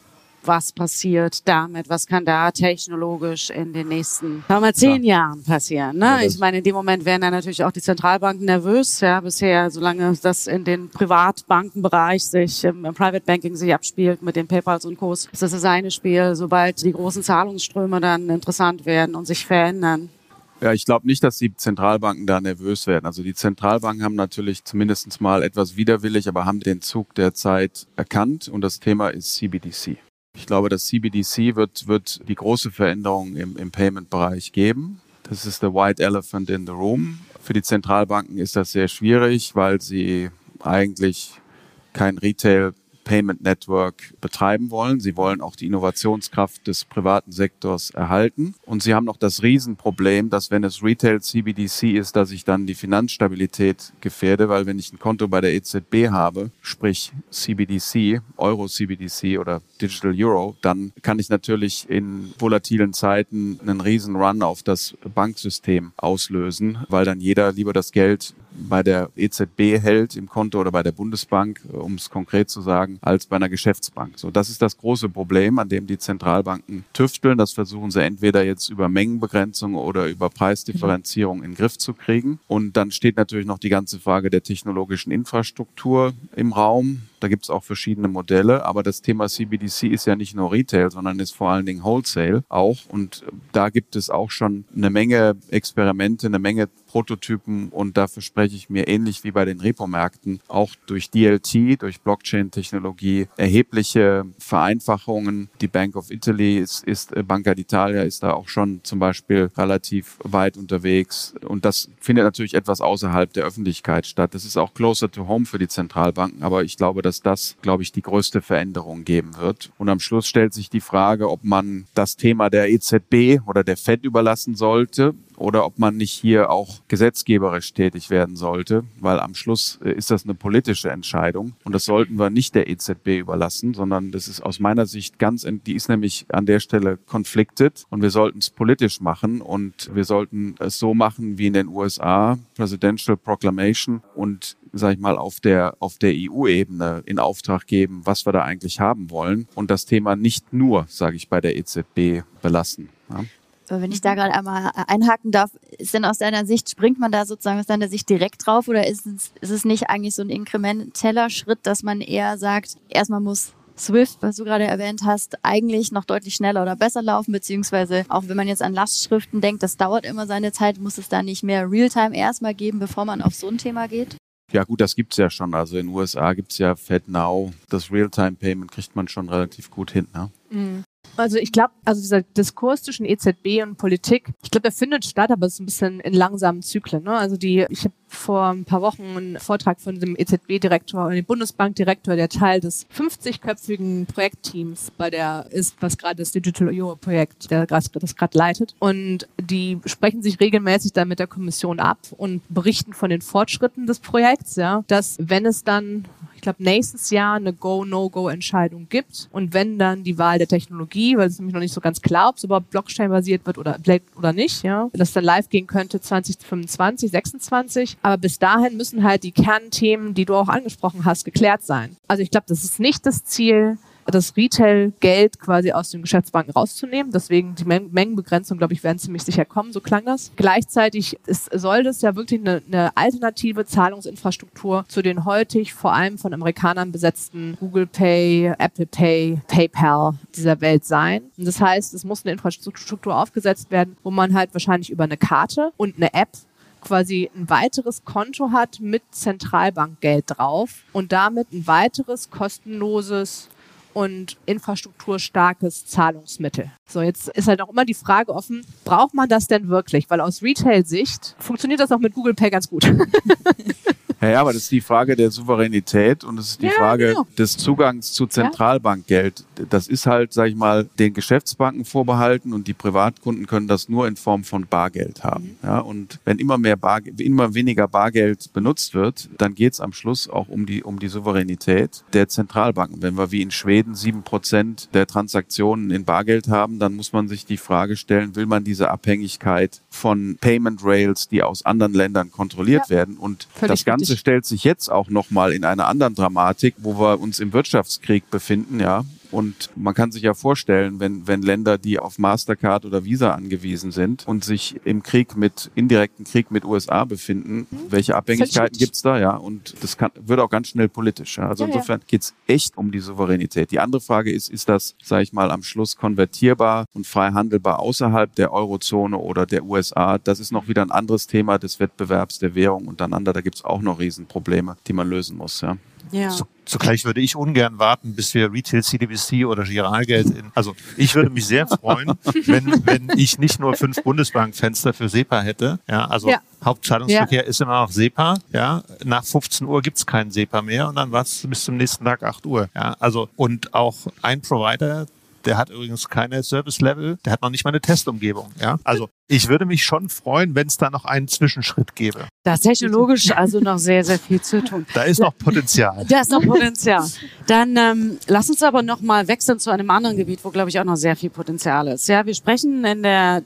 [0.47, 5.43] was passiert damit, was kann da technologisch in den nächsten, sagen wir mal, zehn Jahren
[5.43, 5.99] passieren.
[5.99, 6.05] Ne?
[6.05, 9.01] Ja, ich meine, in dem Moment werden dann natürlich auch die Zentralbanken nervös.
[9.01, 14.37] Ja, bisher, solange das in den Privatbankenbereich sich im, im Private Banking sich abspielt mit
[14.37, 15.13] den PayPals und Co.
[15.13, 16.35] ist das das eine Spiel.
[16.35, 20.09] Sobald die großen Zahlungsströme dann interessant werden und sich verändern,
[20.61, 23.07] Ja, ich glaube nicht, dass die Zentralbanken da nervös werden.
[23.07, 27.87] Also die Zentralbanken haben natürlich zumindest mal etwas widerwillig, aber haben den Zug der Zeit
[27.97, 29.99] erkannt und das Thema ist CBDC.
[30.43, 35.01] Ich glaube, das CBDC wird, wird die große Veränderung im, im Payment-Bereich geben.
[35.23, 37.21] Das ist the white elephant in the room.
[37.41, 41.35] Für die Zentralbanken ist das sehr schwierig, weil sie eigentlich
[41.93, 45.01] kein Retail Payment Network betreiben wollen.
[45.01, 48.55] Sie wollen auch die Innovationskraft des privaten Sektors erhalten.
[48.65, 52.67] Und sie haben noch das Riesenproblem, dass wenn es Retail CBDC ist, dass ich dann
[52.67, 58.67] die Finanzstabilität gefährde, weil wenn ich ein Konto bei der EZB habe, sprich CBDC, Euro
[58.69, 64.63] CBDC oder Digital Euro, dann kann ich natürlich in volatilen Zeiten einen riesen Run auf
[64.63, 70.61] das Banksystem auslösen, weil dann jeder lieber das Geld bei der EZB hält im Konto
[70.61, 74.19] oder bei der Bundesbank, um es konkret zu sagen, als bei einer Geschäftsbank.
[74.19, 77.39] So, das ist das große Problem, an dem die Zentralbanken tüfteln.
[77.39, 82.39] Das versuchen sie entweder jetzt über Mengenbegrenzung oder über Preisdifferenzierung in den Griff zu kriegen.
[82.49, 87.03] Und dann steht natürlich noch die ganze Frage der technologischen Infrastruktur im Raum.
[87.23, 90.91] Da gibt es auch verschiedene Modelle, aber das Thema CBDC ist ja nicht nur Retail,
[90.91, 92.79] sondern ist vor allen Dingen Wholesale auch.
[92.89, 98.55] Und da gibt es auch schon eine Menge Experimente, eine Menge Prototypen und da verspreche
[98.55, 105.49] ich mir ähnlich wie bei den Repo-Märkten auch durch DLT, durch Blockchain-Technologie erhebliche Vereinfachungen.
[105.63, 109.51] Die Bank of Italy ist, ist äh, Banca d'Italia ist da auch schon zum Beispiel
[109.57, 114.35] relativ weit unterwegs und das findet natürlich etwas außerhalb der Öffentlichkeit statt.
[114.35, 117.83] Das ist auch closer to home für die Zentralbanken, aber ich glaube, dass das, glaube
[117.83, 119.71] ich, die größte Veränderung geben wird.
[119.79, 123.77] Und am Schluss stellt sich die Frage, ob man das Thema der EZB oder der
[123.77, 129.35] Fed überlassen sollte oder ob man nicht hier auch gesetzgeberisch tätig werden sollte, weil am
[129.35, 133.75] Schluss äh, ist das eine politische Entscheidung und das sollten wir nicht der EZB überlassen,
[133.75, 138.03] sondern das ist aus meiner Sicht ganz, die ist nämlich an der Stelle conflicted und
[138.03, 142.39] wir sollten es politisch machen und wir sollten es so machen wie in den USA,
[142.55, 148.25] Presidential Proclamation und sag ich mal, auf der, auf der EU-Ebene in Auftrag geben, was
[148.27, 152.23] wir da eigentlich haben wollen und das Thema nicht nur, sage ich, bei der EZB
[152.41, 152.89] belassen.
[153.11, 153.25] Ja.
[153.73, 157.11] Aber wenn ich da gerade einmal einhaken darf, ist denn aus deiner Sicht, springt man
[157.11, 160.21] da sozusagen aus deiner Sicht direkt drauf oder ist es, ist es nicht eigentlich so
[160.21, 165.43] ein inkrementeller Schritt, dass man eher sagt, erstmal muss Swift, was du gerade erwähnt hast,
[165.43, 169.63] eigentlich noch deutlich schneller oder besser laufen, beziehungsweise auch wenn man jetzt an Lastschriften denkt,
[169.63, 173.23] das dauert immer seine Zeit, muss es da nicht mehr Realtime erstmal geben, bevor man
[173.23, 174.19] auf so ein Thema geht?
[174.53, 175.55] Ja gut, das gibt's ja schon.
[175.55, 177.55] Also in den USA gibt's ja FedNow.
[177.71, 180.09] Das Realtime-Payment kriegt man schon relativ gut hin.
[180.13, 180.31] Ne?
[181.17, 185.31] Also ich glaube, also dieser Diskurs zwischen EZB und Politik, ich glaube, der findet statt,
[185.31, 187.05] aber es ist ein bisschen in langsamen Zyklen.
[187.05, 187.13] Ne?
[187.13, 191.25] Also die, ich habe vor ein paar Wochen einen Vortrag von dem EZB-Direktor und dem
[191.25, 197.67] Bundesbankdirektor, der Teil des 50-köpfigen Projektteams bei der ist, was gerade das Digital Euro-Projekt, der
[197.67, 198.75] das gerade leitet.
[198.79, 203.87] Und die sprechen sich regelmäßig dann mit der Kommission ab und berichten von den Fortschritten
[203.87, 206.05] des Projekts, ja, dass wenn es dann
[206.43, 209.29] glaube, nächstes Jahr eine Go-No-Go-Entscheidung gibt.
[209.33, 212.29] Und wenn dann die Wahl der Technologie, weil es nämlich noch nicht so ganz klar,
[212.29, 213.79] ob es überhaupt Blockchain-basiert wird oder,
[214.17, 217.97] oder nicht, ja, das dann live gehen könnte 2025, 26.
[218.03, 221.97] Aber bis dahin müssen halt die Kernthemen, die du auch angesprochen hast, geklärt sein.
[222.09, 227.13] Also ich glaube, das ist nicht das Ziel, das Retail-Geld quasi aus den Geschäftsbanken rauszunehmen.
[227.13, 230.33] Deswegen die Men Mengenbegrenzung, glaube ich, werden ziemlich sicher kommen, so klang das.
[230.37, 236.19] Gleichzeitig ist, soll das ja wirklich eine, eine alternative Zahlungsinfrastruktur zu den heutig vor allem
[236.19, 241.23] von Amerikanern besetzten Google Pay, Apple Pay, PayPal dieser Welt sein.
[241.37, 245.17] Und das heißt, es muss eine Infrastruktur aufgesetzt werden, wo man halt wahrscheinlich über eine
[245.17, 246.31] Karte und eine App
[246.83, 253.49] quasi ein weiteres Konto hat mit Zentralbankgeld drauf und damit ein weiteres kostenloses
[253.95, 256.71] und infrastrukturstarkes Zahlungsmittel.
[256.87, 260.11] So, jetzt ist halt auch immer die Frage offen, braucht man das denn wirklich?
[260.11, 262.85] Weil aus Retail-Sicht funktioniert das auch mit Google Pay ganz gut.
[264.23, 267.09] Ja, ja, aber das ist die Frage der Souveränität und es ist die Ja, Frage
[267.09, 267.27] genau.
[267.37, 269.45] des Zugangs zu Zentralbankgeld.
[269.69, 274.07] Das ist halt, sag ich mal, den Geschäftsbanken vorbehalten und die Privatkunden können das nur
[274.07, 275.57] in Form von Bargeld haben.
[275.61, 275.69] Mhm.
[275.69, 279.93] Ja, und wenn immer mehr Bar, immer weniger Bargeld benutzt wird, dann geht es am
[279.93, 283.03] Schluss auch um die, um die Souveränität der Zentralbanken.
[283.03, 287.27] Wenn wir wie in Schweden sieben Prozent der Transaktionen in Bargeld haben, dann muss man
[287.27, 292.31] sich die Frage stellen, will man diese Abhängigkeit von Payment Rails, die aus anderen Ländern
[292.33, 292.97] kontrolliert Ja.
[292.97, 294.21] werden und das Ganze richtig.
[294.21, 298.81] stellt sich jetzt auch nochmal in einer anderen Dramatik, wo wir uns im Wirtschaftskrieg befinden,
[298.81, 299.05] ja.
[299.33, 303.91] Und man kann sich ja vorstellen, wenn, wenn Länder, die auf Mastercard oder Visa angewiesen
[303.91, 309.19] sind und sich im Krieg mit, indirekten Krieg mit USA befinden, welche Abhängigkeiten gibt's da,
[309.19, 309.35] ja?
[309.35, 311.39] Und das kann, wird auch ganz schnell politisch.
[311.39, 311.49] Ja?
[311.49, 311.75] Also Ja, ja.
[311.75, 313.71] insofern geht's echt um die Souveränität.
[313.71, 317.81] Die andere Frage ist, ist das, sage ich mal, am Schluss konvertierbar und frei handelbar
[317.81, 320.19] außerhalb der Eurozone oder der USA?
[320.19, 323.33] Das ist noch wieder ein anderes Thema des Wettbewerbs der Währung untereinander.
[323.33, 325.63] Da gibt's auch noch Riesenprobleme, die man lösen muss.
[325.63, 325.79] Ja?
[326.11, 326.31] Ja.
[326.31, 330.51] So, zugleich würde ich ungern warten, bis wir Retail CDBC oder Giralgeld in.
[330.55, 332.13] Also ich würde mich sehr freuen,
[332.47, 335.79] wenn, wenn ich nicht nur fünf Bundesbankfenster für SEPA hätte.
[335.89, 336.41] Ja, also Ja.
[336.65, 338.39] Hauptzahlungsverkehr ist immer noch SEPA.
[338.53, 342.23] Ja, nach 15 Uhr gibt's keinen SEPA mehr und dann war's bis zum nächsten Tag
[342.23, 342.69] 8 Uhr.
[342.75, 345.07] Ja, also und auch ein Provider,
[345.45, 348.51] der hat übrigens keine Service Level, der hat noch nicht mal eine Testumgebung.
[348.61, 352.27] Ja, also ich würde mich schon freuen, wenn es da noch einen Zwischenschritt gäbe.
[352.45, 354.87] Da ist technologisch also noch sehr, sehr viel zu tun.
[354.95, 356.05] Da ist noch Potenzial.
[356.09, 357.07] Da ist noch Potenzial.
[357.47, 360.79] Dann ähm, lass uns aber noch mal wechseln zu einem anderen Gebiet, wo, glaube ich,
[360.79, 362.09] auch noch sehr viel Potenzial ist.
[362.09, 363.43] Ja, wir sprechen in der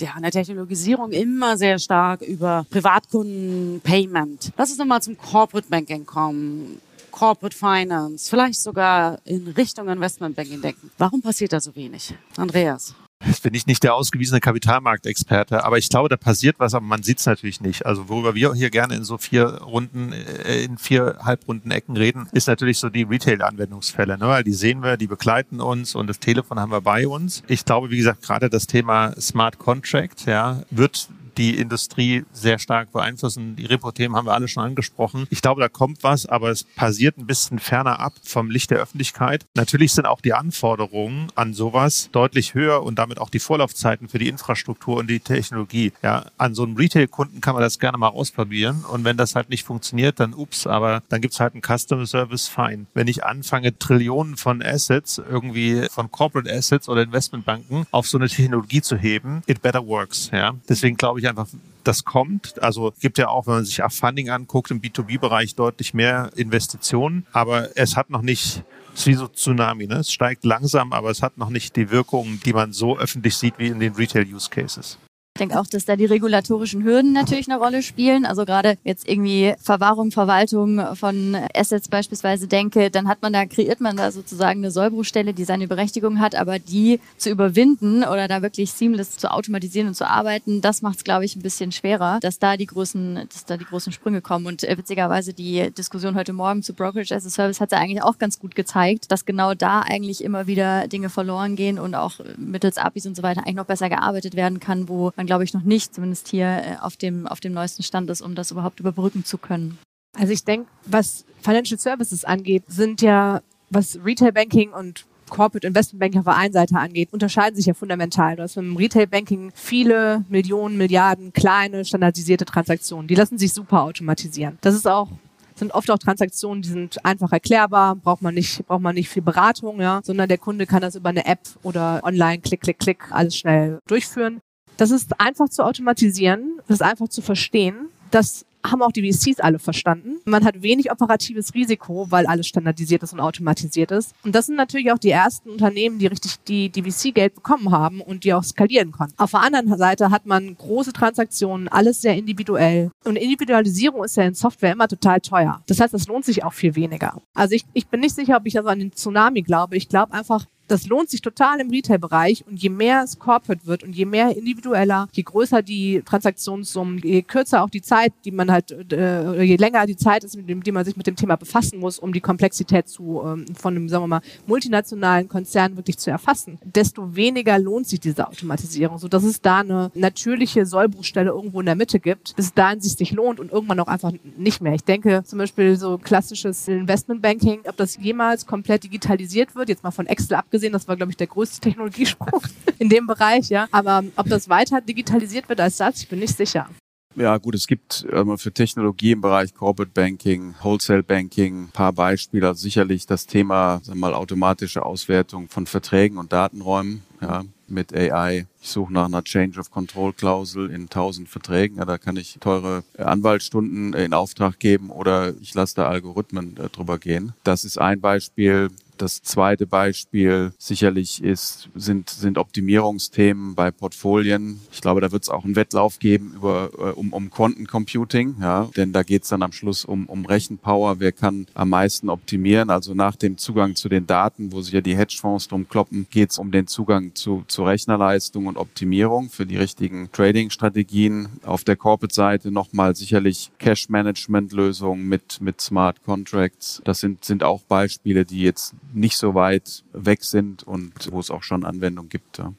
[0.00, 4.50] ja, in der Technologisierung immer sehr stark über Privatkunden, Payment.
[4.56, 6.80] Lass uns nochmal zum Corporate Banking kommen.
[7.10, 10.90] Corporate Finance, vielleicht sogar in Richtung Investment Banking denken.
[10.98, 12.14] Warum passiert da so wenig?
[12.36, 12.94] Andreas.
[13.26, 17.02] Jetzt bin ich nicht der ausgewiesene Kapitalmarktexperte, aber ich glaube, da passiert was, aber man
[17.02, 17.84] sieht es natürlich nicht.
[17.84, 22.28] Also worüber wir hier gerne in so vier Runden, äh, in vier halbrunden Ecken reden,
[22.32, 24.26] ist natürlich so die Retail-Anwendungsfälle, ne?
[24.26, 27.42] weil die sehen wir, die begleiten uns und das Telefon haben wir bei uns.
[27.46, 32.92] Ich glaube, wie gesagt, gerade das Thema Smart Contract ja, wird die Industrie sehr stark
[32.92, 33.56] beeinflussen.
[33.56, 35.26] Die Repo-Themen haben wir alle schon angesprochen.
[35.30, 38.78] Ich glaube, da kommt was, aber es passiert ein bisschen ferner ab vom Licht der
[38.78, 39.46] Öffentlichkeit.
[39.54, 44.18] Natürlich sind auch die Anforderungen an sowas deutlich höher und damit auch die Vorlaufzeiten für
[44.18, 45.94] die Infrastruktur und die Technologie.
[46.02, 49.48] Ja, an so einem Retail-Kunden kann man das gerne mal ausprobieren und wenn das halt
[49.48, 52.86] nicht funktioniert, dann ups, aber dann gibt's halt einen Customer Service, fein.
[52.92, 58.28] Wenn ich anfange, Trillionen von Assets irgendwie von Corporate Assets oder Investmentbanken auf so eine
[58.28, 60.28] Technologie zu heben, it better works.
[60.34, 61.48] Ja, deswegen glaube ich einfach,
[61.84, 62.62] das kommt.
[62.62, 67.26] Also gibt ja auch, wenn man sich auch Funding anguckt, im B2B-Bereich deutlich mehr Investitionen,
[67.32, 68.62] aber es hat noch nicht
[68.92, 69.98] es ist wie so Tsunami, ne?
[69.98, 73.54] Es steigt langsam, aber es hat noch nicht die Wirkung, die man so öffentlich sieht
[73.58, 74.98] wie in den Retail-Use-Cases.
[75.40, 78.26] Denke auch, dass da die regulatorischen Hürden natürlich eine Rolle spielen.
[78.26, 83.80] Also gerade jetzt irgendwie Verwahrung, Verwaltung von Assets beispielsweise denke, dann hat man da, kreiert
[83.80, 88.42] man da sozusagen eine Sollbruchstelle, die seine Berechtigung hat, aber die zu überwinden oder da
[88.42, 92.18] wirklich seamless zu automatisieren und zu arbeiten, das macht es, glaube ich, ein bisschen schwerer,
[92.20, 94.46] dass da die großen, dass da die großen Sprünge kommen.
[94.46, 98.02] Und äh, witzigerweise die Diskussion heute Morgen zu Brokerage as a Service hat ja eigentlich
[98.02, 102.20] auch ganz gut gezeigt, dass genau da eigentlich immer wieder Dinge verloren gehen und auch
[102.36, 105.54] mittels APIs und so weiter eigentlich noch besser gearbeitet werden kann, wo man, glaube ich,
[105.54, 108.80] noch nicht, zumindest hier äh, auf dem, auf dem neuesten Stand ist, um das überhaupt
[108.80, 109.78] überbrücken zu können.
[110.18, 113.40] Also ich denke, was Financial Services angeht, sind ja,
[113.70, 117.74] was Retail Banking und Corporate Investment Banking auf der einen Seite angeht, unterscheiden sich ja
[117.74, 118.34] fundamental.
[118.34, 123.06] Du hast dem Retail Banking viele Millionen, Milliarden kleine standardisierte Transaktionen.
[123.06, 124.58] Die lassen sich super automatisieren.
[124.62, 125.06] Das ist auch
[125.54, 129.22] sind oft auch Transaktionen, die sind einfach erklärbar, braucht man nicht, braucht man nicht viel
[129.22, 133.12] Beratung, ja, sondern der Kunde kann das über eine App oder online, klick, klick, klick,
[133.12, 134.40] alles schnell durchführen.
[134.80, 137.90] Das ist einfach zu automatisieren, das ist einfach zu verstehen.
[138.10, 140.20] Das haben auch die VCs alle verstanden.
[140.24, 144.14] Man hat wenig operatives Risiko, weil alles standardisiert ist und automatisiert ist.
[144.24, 148.00] Und das sind natürlich auch die ersten Unternehmen, die richtig die, die VC-Geld bekommen haben
[148.00, 149.14] und die auch skalieren konnten.
[149.18, 152.90] Auf der anderen Seite hat man große Transaktionen, alles sehr individuell.
[153.04, 155.62] Und Individualisierung ist ja in Software immer total teuer.
[155.66, 157.20] Das heißt, das lohnt sich auch viel weniger.
[157.34, 159.76] Also ich, ich bin nicht sicher, ob ich also an den Tsunami glaube.
[159.76, 163.82] Ich glaube einfach, das lohnt sich total im Retail-Bereich und je mehr es corporate wird
[163.82, 168.50] und je mehr individueller, je größer die Transaktionssummen, je kürzer auch die Zeit, die man
[168.50, 171.36] halt, äh, je länger die Zeit ist, mit dem, die man sich mit dem Thema
[171.36, 175.98] befassen muss, um die Komplexität zu, ähm, von einem, sagen wir mal, multinationalen Konzern wirklich
[175.98, 181.30] zu erfassen, desto weniger lohnt sich diese Automatisierung, so dass es da eine natürliche Sollbruchstelle
[181.30, 184.60] irgendwo in der Mitte gibt, bis dahin sich sich lohnt und irgendwann auch einfach nicht
[184.60, 184.74] mehr.
[184.74, 189.90] Ich denke zum Beispiel so klassisches Investmentbanking, ob das jemals komplett digitalisiert wird, jetzt mal
[189.90, 190.72] von Excel abgesehen, gesehen.
[190.72, 192.42] Das war, glaube ich, der größte Technologiesprung
[192.78, 193.66] in dem Bereich, ja.
[193.72, 196.68] Aber ob das weiter digitalisiert wird als Satz, ich bin nicht sicher.
[197.16, 201.92] Ja, gut, es gibt ähm, für Technologie im Bereich Corporate Banking, Wholesale Banking ein paar
[201.92, 202.46] Beispiele.
[202.46, 207.92] Also sicherlich das Thema, sagen wir mal, automatische Auswertung von Verträgen und Datenräumen, ja, mit
[207.92, 208.46] AI.
[208.62, 211.78] Ich suche nach einer Change of Control Klausel in 1000 Verträgen.
[211.78, 216.68] Ja, da kann ich teure Anwaltsstunden in Auftrag geben oder ich lasse da Algorithmen äh,
[216.68, 217.32] drüber gehen.
[217.42, 218.70] Das ist ein Beispiel.
[219.00, 224.60] Das zweite Beispiel sicherlich ist, sind, sind Optimierungsthemen bei Portfolien.
[224.70, 228.68] Ich glaube, da wird es auch einen Wettlauf geben über, äh, um, um Quantencomputing, ja,
[228.76, 231.00] denn da geht es dann am Schluss um, um Rechenpower.
[231.00, 232.68] Wer kann am meisten optimieren?
[232.68, 236.32] Also nach dem Zugang zu den Daten, wo sich ja die Hedgefonds drum kloppen, geht
[236.32, 241.28] es um den Zugang zu, zu Rechnerleistung und Optimierung für die richtigen Trading-Strategien.
[241.46, 246.82] Auf der Corporate-Seite nochmal sicherlich Cash-Management-Lösungen mit, mit Smart Contracts.
[246.84, 251.30] Das sind, sind auch Beispiele, die jetzt nicht so weit weg sind und wo es
[251.30, 252.38] auch schon Anwendung gibt.
[252.38, 252.52] Ja.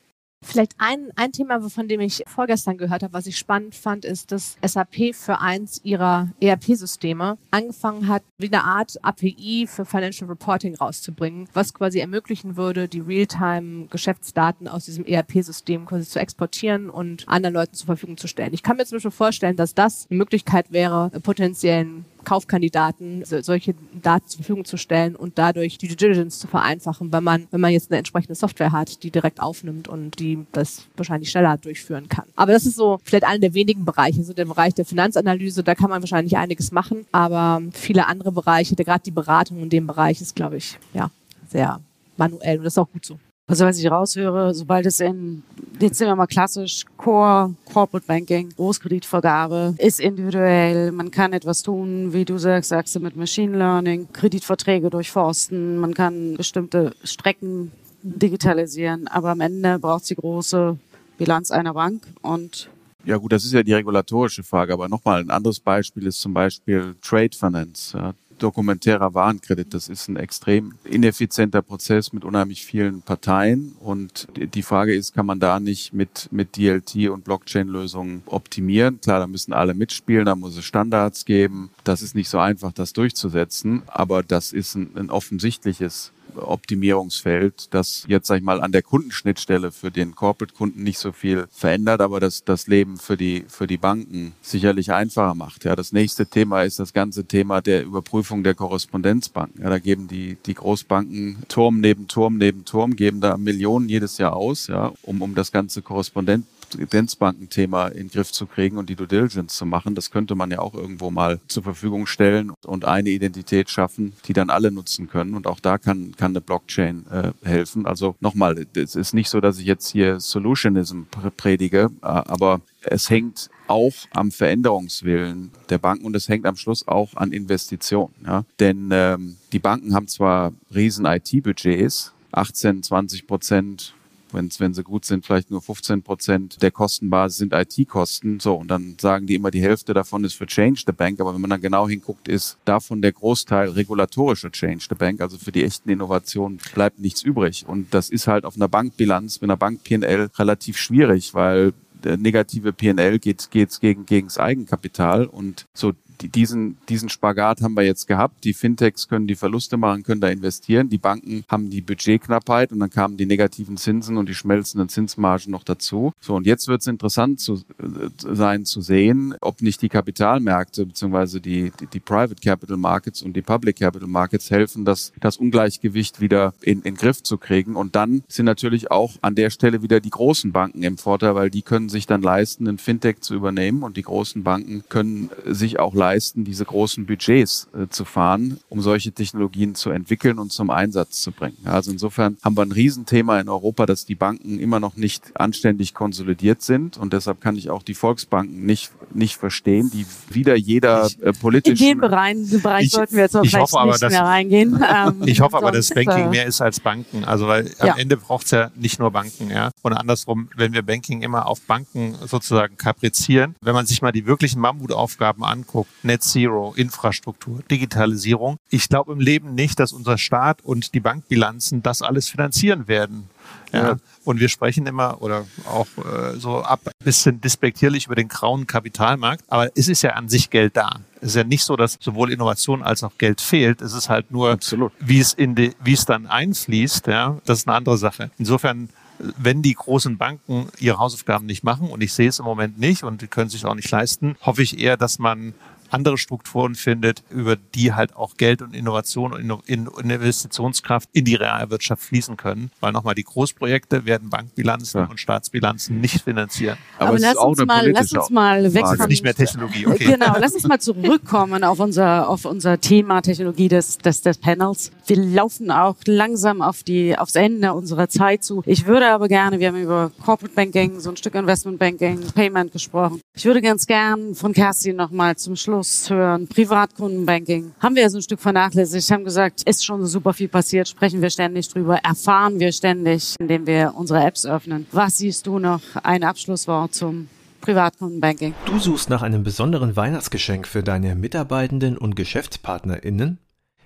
[0.44, 4.32] Vielleicht ein, ein Thema, von dem ich vorgestern gehört habe, was ich spannend fand, ist,
[4.32, 10.74] dass SAP für eins ihrer ERP-Systeme angefangen hat, wie eine Art API für Financial Reporting
[10.74, 17.54] rauszubringen, was quasi ermöglichen würde, die Realtime-Geschäftsdaten aus diesem ERP-System quasi zu exportieren und anderen
[17.54, 18.54] Leuten zur Verfügung zu stellen.
[18.54, 24.28] Ich kann mir zum Beispiel vorstellen, dass das eine Möglichkeit wäre, potenziellen Kaufkandidaten solche Daten
[24.28, 27.72] zur Verfügung zu stellen und dadurch die Due Diligence zu vereinfachen, wenn man, wenn man
[27.72, 32.26] jetzt eine entsprechende Software hat, die direkt aufnimmt und die das wahrscheinlich schneller durchführen kann.
[32.36, 35.76] Aber das ist so vielleicht einer der wenigen Bereiche, so der Bereich der Finanzanalyse, da
[35.76, 40.22] kann man wahrscheinlich einiges machen, aber viele andere Bereiche, gerade die Beratung in dem Bereich
[40.22, 41.12] ist, glaube ich, ja,
[41.50, 41.80] sehr
[42.18, 43.20] manuell und das ist auch gut so.
[43.52, 45.44] Also was ich raushöre, sobald es in,
[45.78, 52.14] jetzt sind wir mal klassisch, Core, Corporate Banking, Großkreditvergabe, ist individuell, man kann etwas tun,
[52.14, 59.10] wie du sagst, sagst du mit Machine Learning, Kreditverträge durchforsten, man kann bestimmte Strecken digitalisieren,
[59.10, 60.78] aber am Ende braucht sie große
[61.18, 62.70] Bilanz einer Bank und
[63.04, 66.34] ja gut, das ist ja die regulatorische Frage, aber nochmal ein anderes Beispiel ist zum
[66.34, 68.14] Beispiel Trade Finance.
[68.42, 69.74] Dokumentärer Warenkredit.
[69.74, 73.76] Das ist ein extrem ineffizienter Prozess mit unheimlich vielen Parteien.
[73.80, 79.00] Und die Frage ist, kann man da nicht mit, mit DLT und Blockchain-Lösungen optimieren?
[79.02, 81.70] Klar, da müssen alle mitspielen, da muss es Standards geben.
[81.84, 88.06] Das ist nicht so einfach, das durchzusetzen, aber das ist ein, ein offensichtliches Optimierungsfeld, das
[88.08, 92.20] jetzt, sag ich mal, an der Kundenschnittstelle für den Corporate-Kunden nicht so viel verändert, aber
[92.20, 95.66] das das Leben für die, für die Banken sicherlich einfacher macht.
[95.66, 99.62] Ja, das nächste Thema ist das ganze Thema der Überprüfung der Korrespondenzbanken.
[99.62, 104.18] Ja, da geben die, die Großbanken Turm neben Turm neben Turm, geben da Millionen jedes
[104.18, 108.90] Jahr aus, ja, um, um das ganze Korrespondent Evidenzbankenthema in den Griff zu kriegen und
[108.90, 109.96] die Due Diligence zu machen.
[109.96, 114.34] Das könnte man ja auch irgendwo mal zur Verfügung stellen und eine Identität schaffen, die
[114.34, 115.34] dann alle nutzen können.
[115.34, 117.86] Und auch da kann, kann eine Blockchain äh, helfen.
[117.86, 121.04] Also nochmal, es ist nicht so, dass ich jetzt hier Solutionism
[121.38, 126.88] predige, äh, aber es hängt auch am Veränderungswillen der Banken und es hängt am Schluss
[126.88, 128.14] auch an Investitionen.
[128.26, 128.44] Ja?
[128.60, 133.94] Denn ähm, die Banken haben zwar riesen IT-Budgets, 18, 20 Prozent
[134.34, 138.40] Wenn's, wenn sie gut sind, vielleicht nur 15 Prozent der Kostenbasis sind IT-Kosten.
[138.40, 141.20] So, und dann sagen die immer, die Hälfte davon ist für Change the Bank.
[141.20, 145.22] Aber wenn man dann genau hinguckt, ist davon der Großteil regulatorische Change the Bank.
[145.22, 147.66] Also für die echten Innovationen bleibt nichts übrig.
[147.68, 152.74] Und das ist halt auf einer Bankbilanz, mit einer Bank PNL relativ schwierig, weil negative
[152.74, 155.94] PNL geht, geht gegen, gegens Eigenkapital und so
[156.30, 158.44] diesen, diesen Spagat haben wir jetzt gehabt.
[158.44, 160.90] Die Fintechs können die Verluste machen, können da investieren.
[160.90, 165.52] Die Banken haben die Budgetknappheit und dann kamen die negativen Zinsen und die schmelzenden Zinsmargen
[165.52, 166.14] noch dazu.
[166.20, 170.86] So, und jetzt wird es interessant zu, äh, sein zu sehen, ob nicht die Kapitalmärkte
[170.86, 171.40] bzw.
[171.40, 176.22] Die, die, die Private Capital Markets und die Public Capital Markets helfen, das, das Ungleichgewicht
[176.22, 177.76] wieder in, in Griff zu kriegen.
[177.76, 181.50] Und dann sind natürlich auch an der Stelle wieder die großen Banken im Vorteil, weil
[181.50, 185.80] die können sich dann leisten, ein Fintech zu übernehmen und die großen Banken können sich
[185.80, 190.70] auch leisten, diese großen Budgets äh, zu fahren, um solche Technologien zu entwickeln und zum
[190.70, 191.58] Einsatz zu bringen.
[191.66, 195.94] Also insofern haben wir ein Riesenthema in Europa, dass die Banken immer noch nicht anständig
[195.94, 201.10] konsolidiert sind und deshalb kann ich auch die Volksbanken nicht, nicht verstehen, die wieder jeder
[201.22, 201.84] äh, politischen...
[201.84, 204.84] In den Bereich, Bereich ich, sollten wir jetzt auch vielleicht hoffe, nicht dass, mehr reingehen.
[204.92, 207.24] Ähm, ich hoffe aber, dass Banking äh, mehr ist als Banken.
[207.24, 207.94] Also weil ja.
[207.94, 209.50] am Ende braucht es ja nicht nur Banken.
[209.50, 209.72] ja.
[209.84, 214.26] Und andersrum, wenn wir Banking immer auf Banken sozusagen kaprizieren, wenn man sich mal die
[214.26, 220.62] wirklichen Mammutaufgaben anguckt, Net Zero, Infrastruktur, Digitalisierung, ich glaube im Leben nicht, dass unser Staat
[220.64, 223.30] und die Bankbilanzen das alles finanzieren werden.
[223.72, 223.90] Ja.
[223.90, 223.98] ja.
[224.24, 229.44] Und wir sprechen immer oder auch äh, so ab bisschen despektierlich über den grauen Kapitalmarkt,
[229.48, 231.00] aber es ist ja an sich Geld da.
[231.22, 233.82] Es ist ja nicht so, dass sowohl Innovation als auch Geld fehlt.
[233.82, 234.92] Es ist halt nur, Absolut.
[235.00, 237.08] wie es in die, wie es dann einfließt.
[237.08, 238.32] Ja, das ist eine andere Sache.
[238.40, 238.90] Insofern
[239.38, 243.04] wenn die großen Banken ihre Hausaufgaben nicht machen, und ich sehe es im Moment nicht
[243.04, 245.54] und die können sich auch nicht leisten, hoffe ich eher, dass man
[245.94, 252.04] andere Strukturen findet, über die halt auch Geld und Innovation und Investitionskraft in die Realwirtschaft
[252.04, 252.72] fließen können.
[252.80, 255.08] Weil nochmal die Großprojekte werden Bankbilanzen ja.
[255.08, 256.78] und Staatsbilanzen nicht finanzieren.
[256.98, 259.86] Aber, Aber lass, uns mal, lass uns mal weg von nicht mehr Technologie.
[259.88, 260.06] Okay.
[260.06, 264.92] Genau, lass uns mal zurückkommen auf unser auf unser Thema Technologie des, des des Panels.
[265.06, 268.64] Wir laufen auch langsam auf die aufs Ende unserer Zeit zu.
[268.66, 272.72] Ich würde aber gerne, wir haben über Corporate Banking, so ein Stück Investment Banking, Payment
[272.72, 273.22] gesprochen.
[273.36, 278.20] Ich würde ganz gern von Kerstin nochmal zum Schluss Abschluss hören, Privatkundenbanking, haben wir so
[278.20, 282.60] ein Stück vernachlässigt, haben gesagt, ist schon super viel passiert, sprechen wir ständig drüber, erfahren
[282.60, 284.86] wir ständig, indem wir unsere Apps öffnen.
[284.92, 285.82] Was siehst du noch?
[286.04, 287.30] Ein Abschlusswort zum
[287.62, 288.54] Privatkundenbanking.
[288.68, 293.40] Du suchst nach einem besonderen Weihnachtsgeschenk für deine Mitarbeitenden und GeschäftspartnerInnen?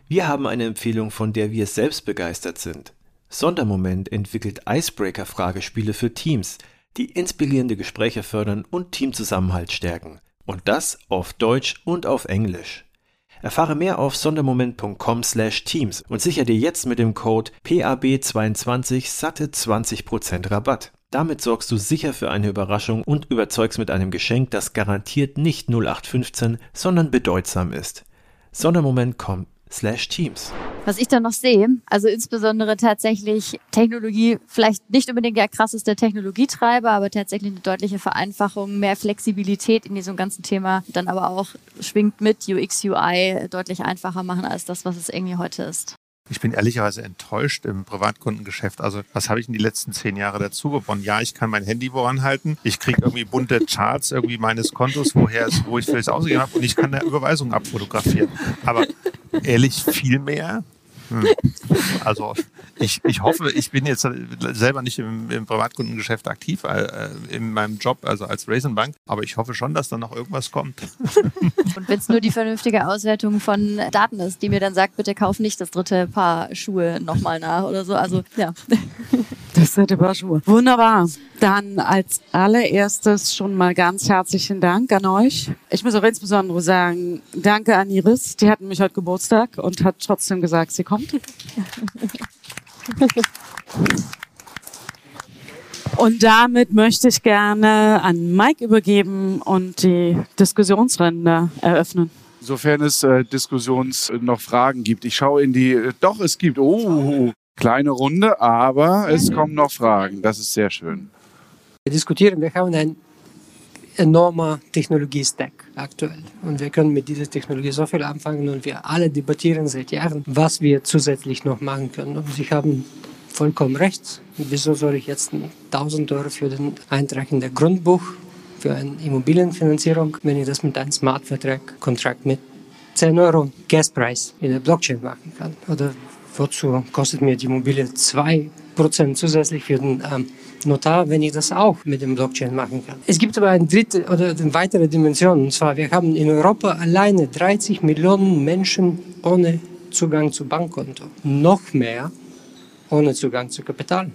[0.09, 2.91] Wir haben eine Empfehlung, von der wir selbst begeistert sind.
[3.29, 6.57] Sondermoment entwickelt Icebreaker-Fragespiele für Teams,
[6.97, 10.19] die inspirierende Gespräche fördern und Teamzusammenhalt stärken.
[10.45, 12.85] Und das auf Deutsch und auf Englisch.
[13.41, 20.93] Erfahre mehr auf sondermoment.com/teams und sichere dir jetzt mit dem Code PAB22 satte 20% Rabatt.
[21.11, 25.69] Damit sorgst du sicher für eine Überraschung und überzeugst mit einem Geschenk, das garantiert nicht
[25.69, 28.05] 0815, sondern bedeutsam ist.
[28.51, 30.51] Sondermoment.com slash Teams.
[30.85, 36.91] Was ich da noch sehe, also insbesondere tatsächlich Technologie, vielleicht nicht unbedingt der krasseste Technologietreiber,
[36.91, 41.47] aber tatsächlich eine deutliche Vereinfachung, mehr Flexibilität in diesem ganzen Thema, dann aber auch
[41.79, 45.95] schwingt mit UX, UI deutlich einfacher machen als das, was es irgendwie heute ist.
[46.27, 48.81] Ich bin ehrlicherweise enttäuscht im Privatkundengeschäft.
[48.81, 51.03] Also was habe ich in die letzten zehn Jahre dazu gewonnen?
[51.03, 52.57] Ja, ich kann mein Handy voranhalten.
[52.63, 56.57] Ich kriege irgendwie bunte Charts irgendwie meines Kontos, woher es, wo ich es ausgegeben habe
[56.57, 58.29] und ich kann eine Überweisung abfotografieren.
[58.65, 58.87] Aber
[59.43, 60.63] ehrlich, viel mehr
[62.03, 62.33] Also
[62.77, 64.07] ich, ich hoffe, ich bin jetzt
[64.53, 69.23] selber nicht im, im Privatkundengeschäft aktiv äh, in meinem Job, also als Raisin Bank, aber
[69.23, 70.81] ich hoffe schon, dass da noch irgendwas kommt.
[71.75, 75.15] Und wenn es nur die vernünftige Auswertung von Daten ist, die mir dann sagt, bitte
[75.15, 77.95] kauf nicht das dritte Paar Schuhe nochmal nach oder so.
[77.95, 78.53] Also ja.
[79.55, 80.41] Das dritte Paar Schuhe.
[80.45, 81.07] Wunderbar.
[81.39, 85.49] Dann als allererstes schon mal ganz herzlichen Dank an euch.
[85.69, 88.35] Ich muss auch insbesondere sagen, danke an Iris.
[88.35, 91.15] Die hatten mich heute Geburtstag und hat trotzdem gesagt, sie kommt.
[95.95, 102.11] Und damit möchte ich gerne an Mike übergeben und die Diskussionsrunde eröffnen.
[102.41, 105.05] Sofern es äh, Diskussions noch Fragen gibt.
[105.05, 105.71] Ich schaue in die.
[105.71, 106.59] Äh, doch, es gibt.
[106.59, 110.21] Oh, kleine Runde, aber es kommen noch Fragen.
[110.21, 111.09] Das ist sehr schön.
[111.83, 112.95] Wir diskutieren, wir haben einen
[113.97, 116.23] enormer Technologie-Stack aktuell.
[116.41, 120.23] Und wir können mit dieser Technologie so viel anfangen und wir alle debattieren seit Jahren,
[120.25, 122.17] was wir zusätzlich noch machen können.
[122.17, 122.85] Und Sie haben
[123.29, 124.21] vollkommen recht.
[124.37, 125.31] Wieso soll ich jetzt
[125.71, 128.01] 1000 Euro für den Eintrag in der Grundbuch
[128.59, 132.39] für eine Immobilienfinanzierung, wenn ich das mit einem Smart-Vertrag-Kontrakt mit
[132.95, 135.55] 10 Euro Gaspreis in der Blockchain machen kann?
[135.67, 135.93] Oder
[136.37, 140.27] wozu kostet mir die Immobilie 2% zusätzlich für den ähm,
[140.65, 142.97] Notar, wenn ich das auch mit dem Blockchain machen kann.
[143.05, 145.43] Es gibt aber eine dritte oder eine weitere Dimension.
[145.43, 149.59] Und zwar, wir haben in Europa alleine 30 Millionen Menschen ohne
[149.91, 151.05] Zugang zu Bankkonto.
[151.23, 152.11] Noch mehr
[152.89, 154.09] ohne Zugang zu Kapital.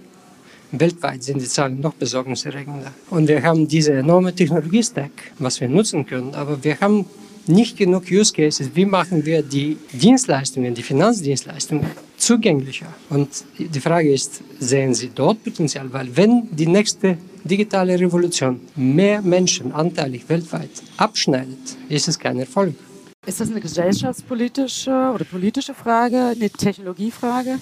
[0.71, 2.93] Weltweit sind die Zahlen noch besorgniserregender.
[3.09, 7.05] Und wir haben diese enorme Technologie-Stack, was wir nutzen können, aber wir haben
[7.47, 8.69] nicht genug Use Cases.
[8.73, 11.85] Wie machen wir die Dienstleistungen, die Finanzdienstleistungen
[12.17, 12.87] zugänglicher?
[13.09, 15.91] Und die Frage ist, sehen Sie dort Potenzial?
[15.91, 22.75] Weil wenn die nächste digitale Revolution mehr Menschen anteilig weltweit abschneidet, ist es kein Erfolg.
[23.25, 27.59] Ist das eine gesellschaftspolitische oder politische Frage, eine Technologiefrage?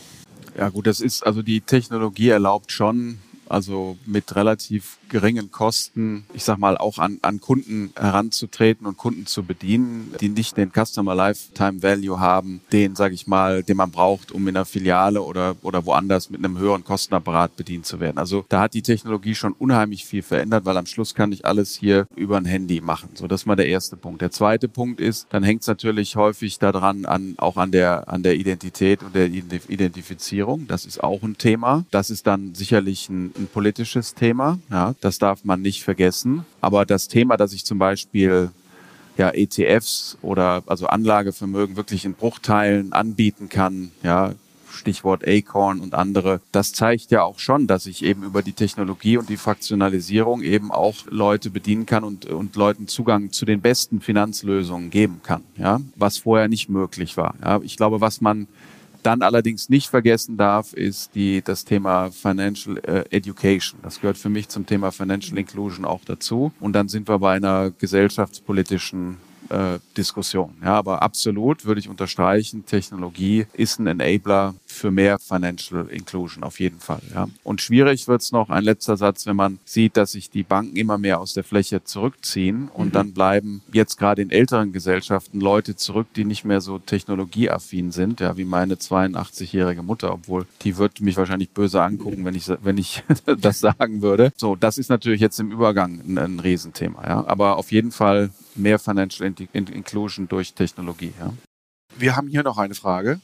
[0.57, 3.19] Ja gut, das ist, also die Technologie erlaubt schon,
[3.49, 9.25] also mit relativ geringen Kosten, ich sag mal, auch an, an Kunden heranzutreten und Kunden
[9.25, 13.91] zu bedienen, die nicht den Customer Lifetime Value haben, den, sage ich mal, den man
[13.91, 18.17] braucht, um in einer Filiale oder, oder woanders mit einem höheren Kostenapparat bedient zu werden.
[18.17, 21.75] Also da hat die Technologie schon unheimlich viel verändert, weil am Schluss kann ich alles
[21.75, 23.09] hier über ein Handy machen.
[23.15, 24.21] So, das ist mal der erste Punkt.
[24.21, 28.23] Der zweite Punkt ist, dann hängt es natürlich häufig daran, an, auch an der, an
[28.23, 30.67] der Identität und der Identifizierung.
[30.67, 31.85] Das ist auch ein Thema.
[31.91, 34.59] Das ist dann sicherlich ein, ein politisches Thema.
[34.69, 36.45] Ja, das darf man nicht vergessen.
[36.61, 38.51] Aber das Thema, dass ich zum Beispiel
[39.17, 44.33] ja, ETFs oder also Anlagevermögen wirklich in Bruchteilen anbieten kann, ja,
[44.71, 49.17] Stichwort Acorn und andere, das zeigt ja auch schon, dass ich eben über die Technologie
[49.17, 53.99] und die Fraktionalisierung eben auch Leute bedienen kann und, und Leuten Zugang zu den besten
[53.99, 57.35] Finanzlösungen geben kann, ja, was vorher nicht möglich war.
[57.43, 58.47] Ja, ich glaube, was man
[59.03, 63.79] dann allerdings nicht vergessen darf, ist die, das Thema Financial äh, Education.
[63.83, 66.51] Das gehört für mich zum Thema Financial Inclusion auch dazu.
[66.59, 69.17] Und dann sind wir bei einer gesellschaftspolitischen
[69.49, 70.55] äh, Diskussion.
[70.63, 76.59] Ja, aber absolut würde ich unterstreichen, Technologie ist ein Enabler für mehr Financial Inclusion auf
[76.59, 77.01] jeden Fall.
[77.13, 77.27] Ja.
[77.43, 80.75] Und schwierig wird es noch, ein letzter Satz, wenn man sieht, dass sich die Banken
[80.75, 82.91] immer mehr aus der Fläche zurückziehen und mhm.
[82.91, 88.19] dann bleiben jetzt gerade in älteren Gesellschaften Leute zurück, die nicht mehr so technologieaffin sind,
[88.19, 92.77] ja, wie meine 82-jährige Mutter, obwohl die wird mich wahrscheinlich böse angucken, wenn ich, wenn
[92.77, 93.03] ich
[93.39, 94.31] das sagen würde.
[94.37, 97.03] So, das ist natürlich jetzt im Übergang ein, ein Riesenthema.
[97.07, 97.27] Ja.
[97.27, 101.13] Aber auf jeden Fall mehr Financial Inclusion durch Technologie.
[101.19, 101.33] Ja.
[101.97, 103.19] Wir haben hier noch eine Frage.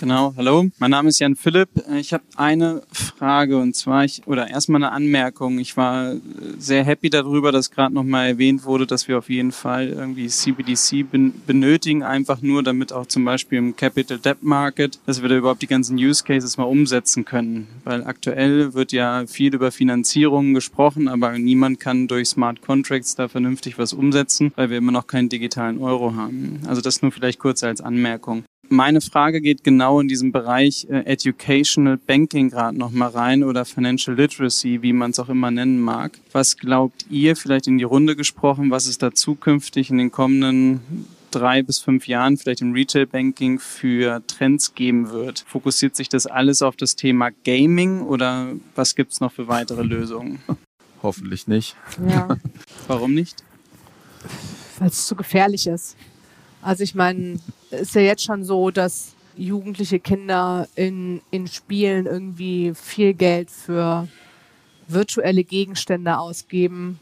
[0.00, 1.68] Genau, hallo, mein Name ist Jan Philipp.
[1.98, 5.58] Ich habe eine Frage und zwar, ich, oder erstmal eine Anmerkung.
[5.58, 6.14] Ich war
[6.56, 11.04] sehr happy darüber, dass gerade nochmal erwähnt wurde, dass wir auf jeden Fall irgendwie CBDC
[11.46, 15.60] benötigen, einfach nur, damit auch zum Beispiel im Capital Debt Market, dass wir da überhaupt
[15.60, 17.66] die ganzen Use Cases mal umsetzen können.
[17.84, 23.28] Weil aktuell wird ja viel über Finanzierung gesprochen, aber niemand kann durch Smart Contracts da
[23.28, 26.60] vernünftig was umsetzen, weil wir immer noch keinen digitalen Euro haben.
[26.66, 28.44] Also das nur vielleicht kurz als Anmerkung.
[28.72, 34.16] Meine Frage geht genau in diesem Bereich äh, Educational Banking gerade nochmal rein oder Financial
[34.16, 36.16] Literacy, wie man es auch immer nennen mag.
[36.30, 41.06] Was glaubt ihr, vielleicht in die Runde gesprochen, was es da zukünftig in den kommenden
[41.32, 45.44] drei bis fünf Jahren vielleicht im Retail Banking für Trends geben wird?
[45.48, 49.82] Fokussiert sich das alles auf das Thema Gaming oder was gibt es noch für weitere
[49.82, 50.38] Lösungen?
[51.02, 51.74] Hoffentlich nicht.
[52.08, 52.36] Ja.
[52.86, 53.42] Warum nicht?
[54.78, 55.96] Weil es zu gefährlich ist.
[56.62, 57.38] Also ich meine,
[57.70, 64.08] ist ja jetzt schon so, dass jugendliche Kinder in, in Spielen irgendwie viel Geld für
[64.88, 66.98] virtuelle Gegenstände ausgeben,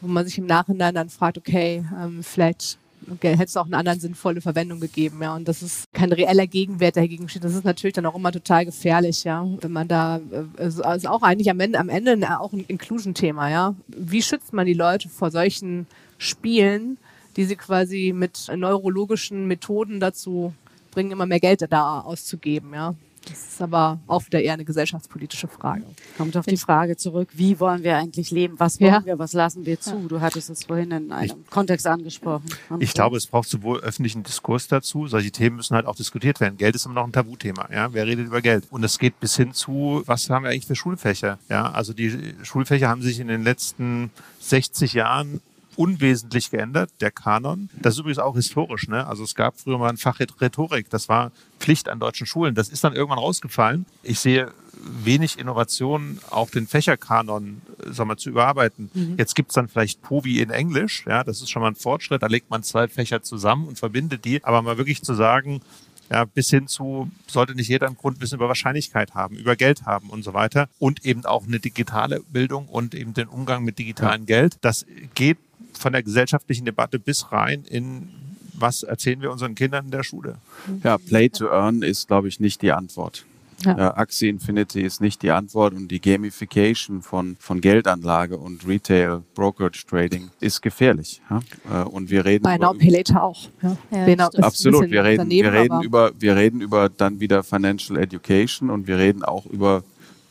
[0.00, 2.78] wo man sich im Nachhinein dann fragt, okay, ähm, vielleicht
[3.10, 5.34] okay, hätte es auch eine anderen sinnvolle Verwendung gegeben, ja.
[5.34, 7.44] Und das ist kein reeller Gegenwert, dagegen steht.
[7.44, 9.46] Das ist natürlich dann auch immer total gefährlich, ja.
[9.60, 10.20] Wenn man da,
[10.58, 13.74] äh, also auch eigentlich am Ende, am Ende auch ein Inclusion-Thema, ja.
[13.88, 15.86] Wie schützt man die Leute vor solchen
[16.18, 16.98] Spielen,
[17.40, 20.52] die sie quasi mit neurologischen Methoden dazu
[20.90, 22.94] bringen, immer mehr Geld da auszugeben, ja.
[23.24, 25.84] Das ist aber auch wieder eher eine gesellschaftspolitische Frage.
[26.18, 28.58] Kommt auf die Frage zurück, wie wollen wir eigentlich leben?
[28.58, 29.04] Was wollen ja.
[29.04, 29.18] wir?
[29.18, 30.06] Was lassen wir zu?
[30.08, 32.44] Du hattest es vorhin in einem ich, Kontext angesprochen.
[32.78, 36.58] Ich glaube, es braucht sowohl öffentlichen Diskurs dazu, solche Themen müssen halt auch diskutiert werden.
[36.58, 37.68] Geld ist immer noch ein Tabuthema.
[37.72, 37.92] Ja?
[37.94, 38.66] Wer redet über Geld?
[38.70, 41.38] Und es geht bis hin zu, was haben wir eigentlich für Schulfächer?
[41.48, 41.70] Ja?
[41.70, 44.10] Also die Schulfächer haben sich in den letzten
[44.40, 45.40] 60 Jahren
[45.80, 47.70] unwesentlich geändert, der Kanon.
[47.80, 48.86] Das ist übrigens auch historisch.
[48.86, 49.06] Ne?
[49.06, 52.54] Also es gab früher mal ein Fach Rhetorik, das war Pflicht an deutschen Schulen.
[52.54, 53.86] Das ist dann irgendwann rausgefallen.
[54.02, 54.52] Ich sehe
[54.82, 58.90] wenig Innovationen, auch den Fächerkanon äh, sag mal, zu überarbeiten.
[58.92, 59.14] Mhm.
[59.16, 62.26] Jetzt gibt's dann vielleicht POVI in Englisch, ja, das ist schon mal ein Fortschritt, da
[62.26, 65.62] legt man zwei Fächer zusammen und verbindet die, aber mal wirklich zu sagen,
[66.10, 70.10] ja, bis hin zu, sollte nicht jeder ein Grundwissen über Wahrscheinlichkeit haben, über Geld haben
[70.10, 74.22] und so weiter und eben auch eine digitale Bildung und eben den Umgang mit digitalem
[74.22, 74.26] ja.
[74.26, 74.56] Geld.
[74.60, 75.38] Das geht
[75.80, 78.08] von der gesellschaftlichen Debatte bis rein in
[78.54, 80.36] was erzählen wir unseren Kindern in der Schule?
[80.84, 83.24] Ja, Play to Earn ist, glaube ich, nicht die Antwort.
[83.64, 83.76] Ja.
[83.76, 89.22] Ja, Axie Infinity ist nicht die Antwort und die Gamification von, von Geldanlage und Retail
[89.34, 91.20] Brokerage Trading ist gefährlich.
[91.28, 91.82] Ja?
[91.82, 93.48] Äh, und wir reden Bei über, Pay Later auch.
[93.62, 93.76] Ja.
[94.06, 94.90] Ja, absolut.
[94.90, 99.24] Wir reden, wir reden über, wir reden über dann wieder Financial Education und wir reden
[99.24, 99.82] auch über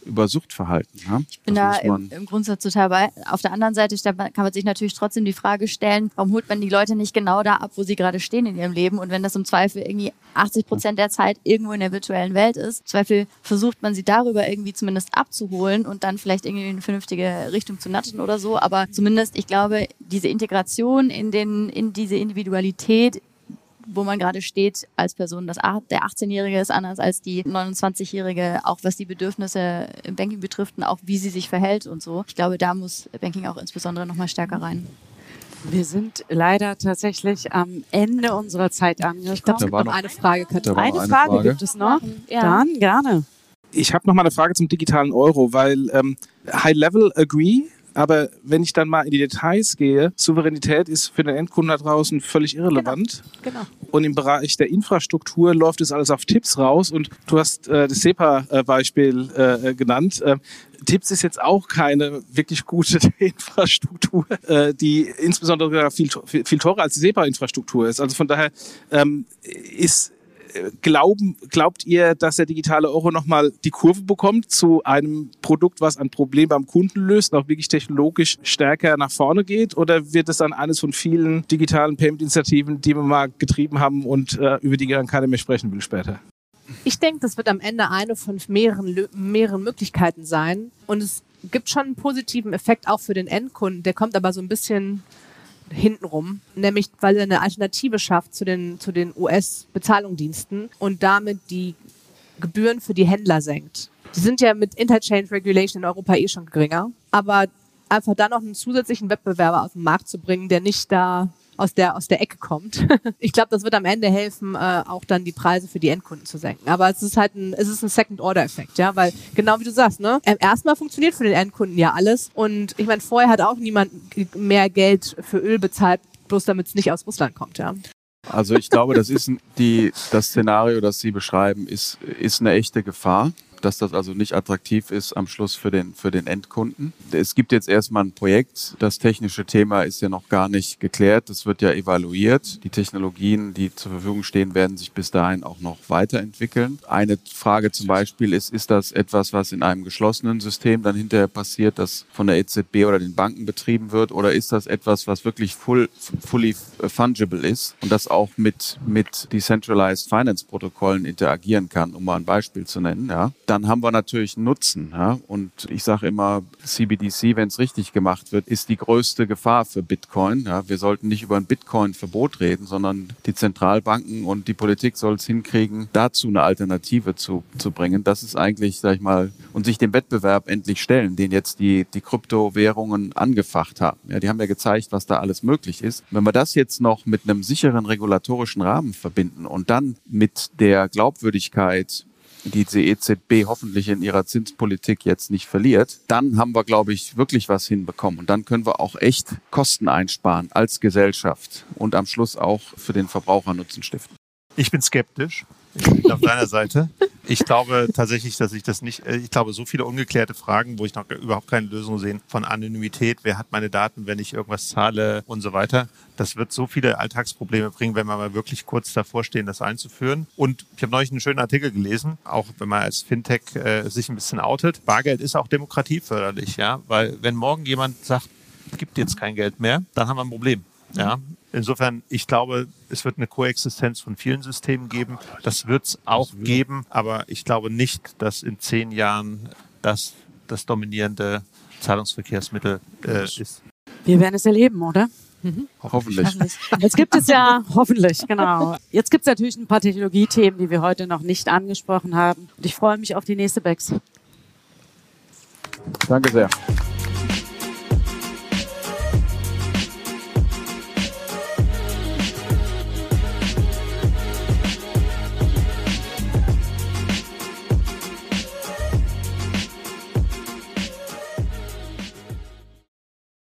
[0.09, 0.99] über Suchtverhalten.
[1.07, 1.21] Ja?
[1.29, 3.09] Ich bin Das da im, im Grundsatz total bei.
[3.29, 6.59] Auf der anderen Seite kann man sich natürlich trotzdem die Frage stellen, warum holt man
[6.59, 8.99] die Leute nicht genau da ab, wo sie gerade stehen in ihrem Leben?
[8.99, 12.57] Und wenn das im Zweifel irgendwie 80 Prozent der Zeit irgendwo in der virtuellen Welt
[12.57, 16.71] ist, im Zweifel versucht man sie darüber irgendwie zumindest abzuholen und dann vielleicht irgendwie in
[16.71, 18.59] eine vernünftige Richtung zu natten oder so.
[18.59, 23.21] Aber zumindest, ich glaube, diese Integration in, den, in diese Individualität
[23.91, 25.47] wo man gerade steht als Person.
[25.47, 30.75] Das, der 18-Jährige ist anders als die 29-Jährige, auch was die Bedürfnisse im Banking betrifft
[30.77, 32.23] und auch wie sie sich verhält und so.
[32.27, 34.87] Ich glaube, da muss Banking auch insbesondere nochmal stärker rein.
[35.69, 39.33] Wir sind leider tatsächlich am Ende unserer Zeit angekommen.
[39.33, 41.49] Ich glaube, es gibt noch noch- eine Frage, eine, eine Frage, Frage.
[41.49, 41.99] gibt es noch.
[42.29, 42.41] Ja.
[42.41, 43.23] Dann gerne.
[43.71, 46.15] Ich habe noch mal eine Frage zum digitalen Euro, weil ähm,
[46.51, 47.63] High Level agree,
[47.99, 51.75] aber wenn ich dann mal in die Details gehe, Souveränität ist für den Endkunden da
[51.75, 53.23] draußen völlig irrelevant.
[53.41, 53.67] Genau.
[53.91, 56.91] Und im Bereich der Infrastruktur läuft es alles auf Tipps raus.
[56.91, 60.23] Und du hast äh, das SEPA-Beispiel äh, genannt.
[60.25, 60.39] Ähm,
[60.85, 66.83] Tipps ist jetzt auch keine wirklich gute Infrastruktur, äh, die insbesondere viel, viel, viel teurer
[66.83, 67.99] als die SEPA-Infrastruktur ist.
[67.99, 68.51] Also von daher
[68.91, 70.13] ähm, ist äh,
[70.81, 75.97] Glauben, glaubt ihr, dass der digitale Euro nochmal die Kurve bekommt zu einem Produkt, was
[75.97, 79.77] ein Problem beim Kunden löst auch wirklich technologisch stärker nach vorne geht?
[79.77, 84.37] Oder wird es dann eines von vielen digitalen Payment-Initiativen, die wir mal getrieben haben und
[84.39, 86.19] äh, über die dann keiner mehr sprechen will später?
[86.83, 90.71] Ich denke, das wird am Ende eine von mehreren, mehreren Möglichkeiten sein.
[90.85, 93.83] Und es gibt schon einen positiven Effekt auch für den Endkunden.
[93.83, 95.03] Der kommt aber so ein bisschen
[95.73, 101.75] hintenrum, nämlich weil er eine Alternative schafft zu den, zu den US-Bezahlungsdiensten und damit die
[102.39, 103.89] Gebühren für die Händler senkt.
[104.15, 107.45] Die sind ja mit Interchange Regulation in Europa eh schon geringer, aber
[107.89, 111.29] einfach da noch einen zusätzlichen Wettbewerber auf den Markt zu bringen, der nicht da
[111.59, 112.87] aus der, aus der Ecke kommt.
[113.19, 116.25] ich glaube, das wird am Ende helfen, äh, auch dann die Preise für die Endkunden
[116.25, 116.67] zu senken.
[116.69, 119.99] Aber es ist halt ein, es ist ein Second-Order-Effekt, ja, weil genau wie du sagst,
[119.99, 123.57] ne, ähm, erstmal funktioniert für den Endkunden ja alles und ich meine, vorher hat auch
[123.57, 123.91] niemand
[124.35, 127.75] mehr Geld für Öl bezahlt, bloß damit es nicht aus Russland kommt, ja.
[128.27, 132.83] Also ich glaube, das ist die, das Szenario, das Sie beschreiben, ist, ist eine echte
[132.83, 133.31] Gefahr,
[133.61, 136.93] dass das also nicht attraktiv ist am Schluss für den, für den Endkunden.
[137.11, 138.75] Es gibt jetzt erstmal ein Projekt.
[138.79, 141.29] Das technische Thema ist ja noch gar nicht geklärt.
[141.29, 142.63] Das wird ja evaluiert.
[142.63, 146.79] Die Technologien, die zur Verfügung stehen, werden sich bis dahin auch noch weiterentwickeln.
[146.87, 151.27] Eine Frage zum Beispiel ist, ist das etwas, was in einem geschlossenen System dann hinterher
[151.27, 154.11] passiert, das von der EZB oder den Banken betrieben wird?
[154.11, 155.89] Oder ist das etwas, was wirklich full,
[156.25, 156.55] fully
[156.87, 162.25] fungible ist und das auch mit, mit Decentralized Finance Protokollen interagieren kann, um mal ein
[162.25, 163.31] Beispiel zu nennen, ja?
[163.49, 165.17] Dann haben wir natürlich Nutzen, ja?
[165.27, 169.81] Und ich sage immer, CBDC, wenn es richtig gemacht wird, ist die größte Gefahr für
[169.81, 170.43] Bitcoin.
[170.43, 170.69] Ja?
[170.69, 175.25] Wir sollten nicht über ein Bitcoin-Verbot reden, sondern die Zentralbanken und die Politik soll es
[175.25, 178.03] hinkriegen, dazu eine Alternative zu, zu bringen.
[178.03, 181.87] Das ist eigentlich, sag ich mal, und sich dem Wettbewerb endlich stellen, den jetzt die,
[181.91, 183.99] die Kryptowährungen angefacht haben.
[184.07, 186.03] Ja, die haben ja gezeigt, was da alles möglich ist.
[186.11, 190.87] Wenn wir das jetzt noch mit einem sicheren regulatorischen Rahmen verbinden und dann mit der
[190.87, 192.05] Glaubwürdigkeit
[192.43, 197.49] die EZB hoffentlich in ihrer Zinspolitik jetzt nicht verliert, dann haben wir, glaube ich, wirklich
[197.49, 198.19] was hinbekommen.
[198.19, 202.93] Und dann können wir auch echt Kosten einsparen als Gesellschaft und am Schluss auch für
[202.93, 204.18] den Verbraucher Nutzen stiften.
[204.55, 205.45] Ich bin skeptisch.
[205.75, 206.89] Ich bin auf deiner Seite.
[207.25, 210.85] Ich glaube tatsächlich, dass ich das nicht, äh, ich glaube, so viele ungeklärte Fragen, wo
[210.85, 214.69] ich noch überhaupt keine Lösung sehe, von Anonymität, wer hat meine Daten, wenn ich irgendwas
[214.69, 215.87] zahle und so weiter.
[216.17, 220.25] Das wird so viele Alltagsprobleme bringen, wenn wir mal wirklich kurz davor stehen, das einzuführen.
[220.35, 224.09] Und ich habe neulich einen schönen Artikel gelesen, auch wenn man als Fintech äh, sich
[224.09, 224.83] ein bisschen outet.
[224.85, 228.27] Bargeld ist auch demokratieförderlich, ja, weil wenn morgen jemand sagt,
[228.77, 230.63] gibt jetzt kein Geld mehr, dann haben wir ein Problem.
[230.93, 231.19] Ja,
[231.51, 235.17] insofern, ich glaube, es wird eine Koexistenz von vielen Systemen geben.
[235.43, 239.49] Das wird es auch geben, aber ich glaube nicht, dass in zehn Jahren
[239.81, 240.13] das
[240.47, 241.43] das dominierende
[241.79, 243.61] Zahlungsverkehrsmittel äh, ist.
[244.03, 245.07] Wir werden es erleben, oder?
[245.81, 246.27] Hoffentlich.
[246.79, 248.75] Jetzt gibt es ja, hoffentlich, genau.
[248.91, 252.49] Jetzt gibt es natürlich ein paar Technologiethemen, die wir heute noch nicht angesprochen haben.
[252.57, 253.93] Und ich freue mich auf die nächste Bex.
[256.07, 256.49] Danke sehr.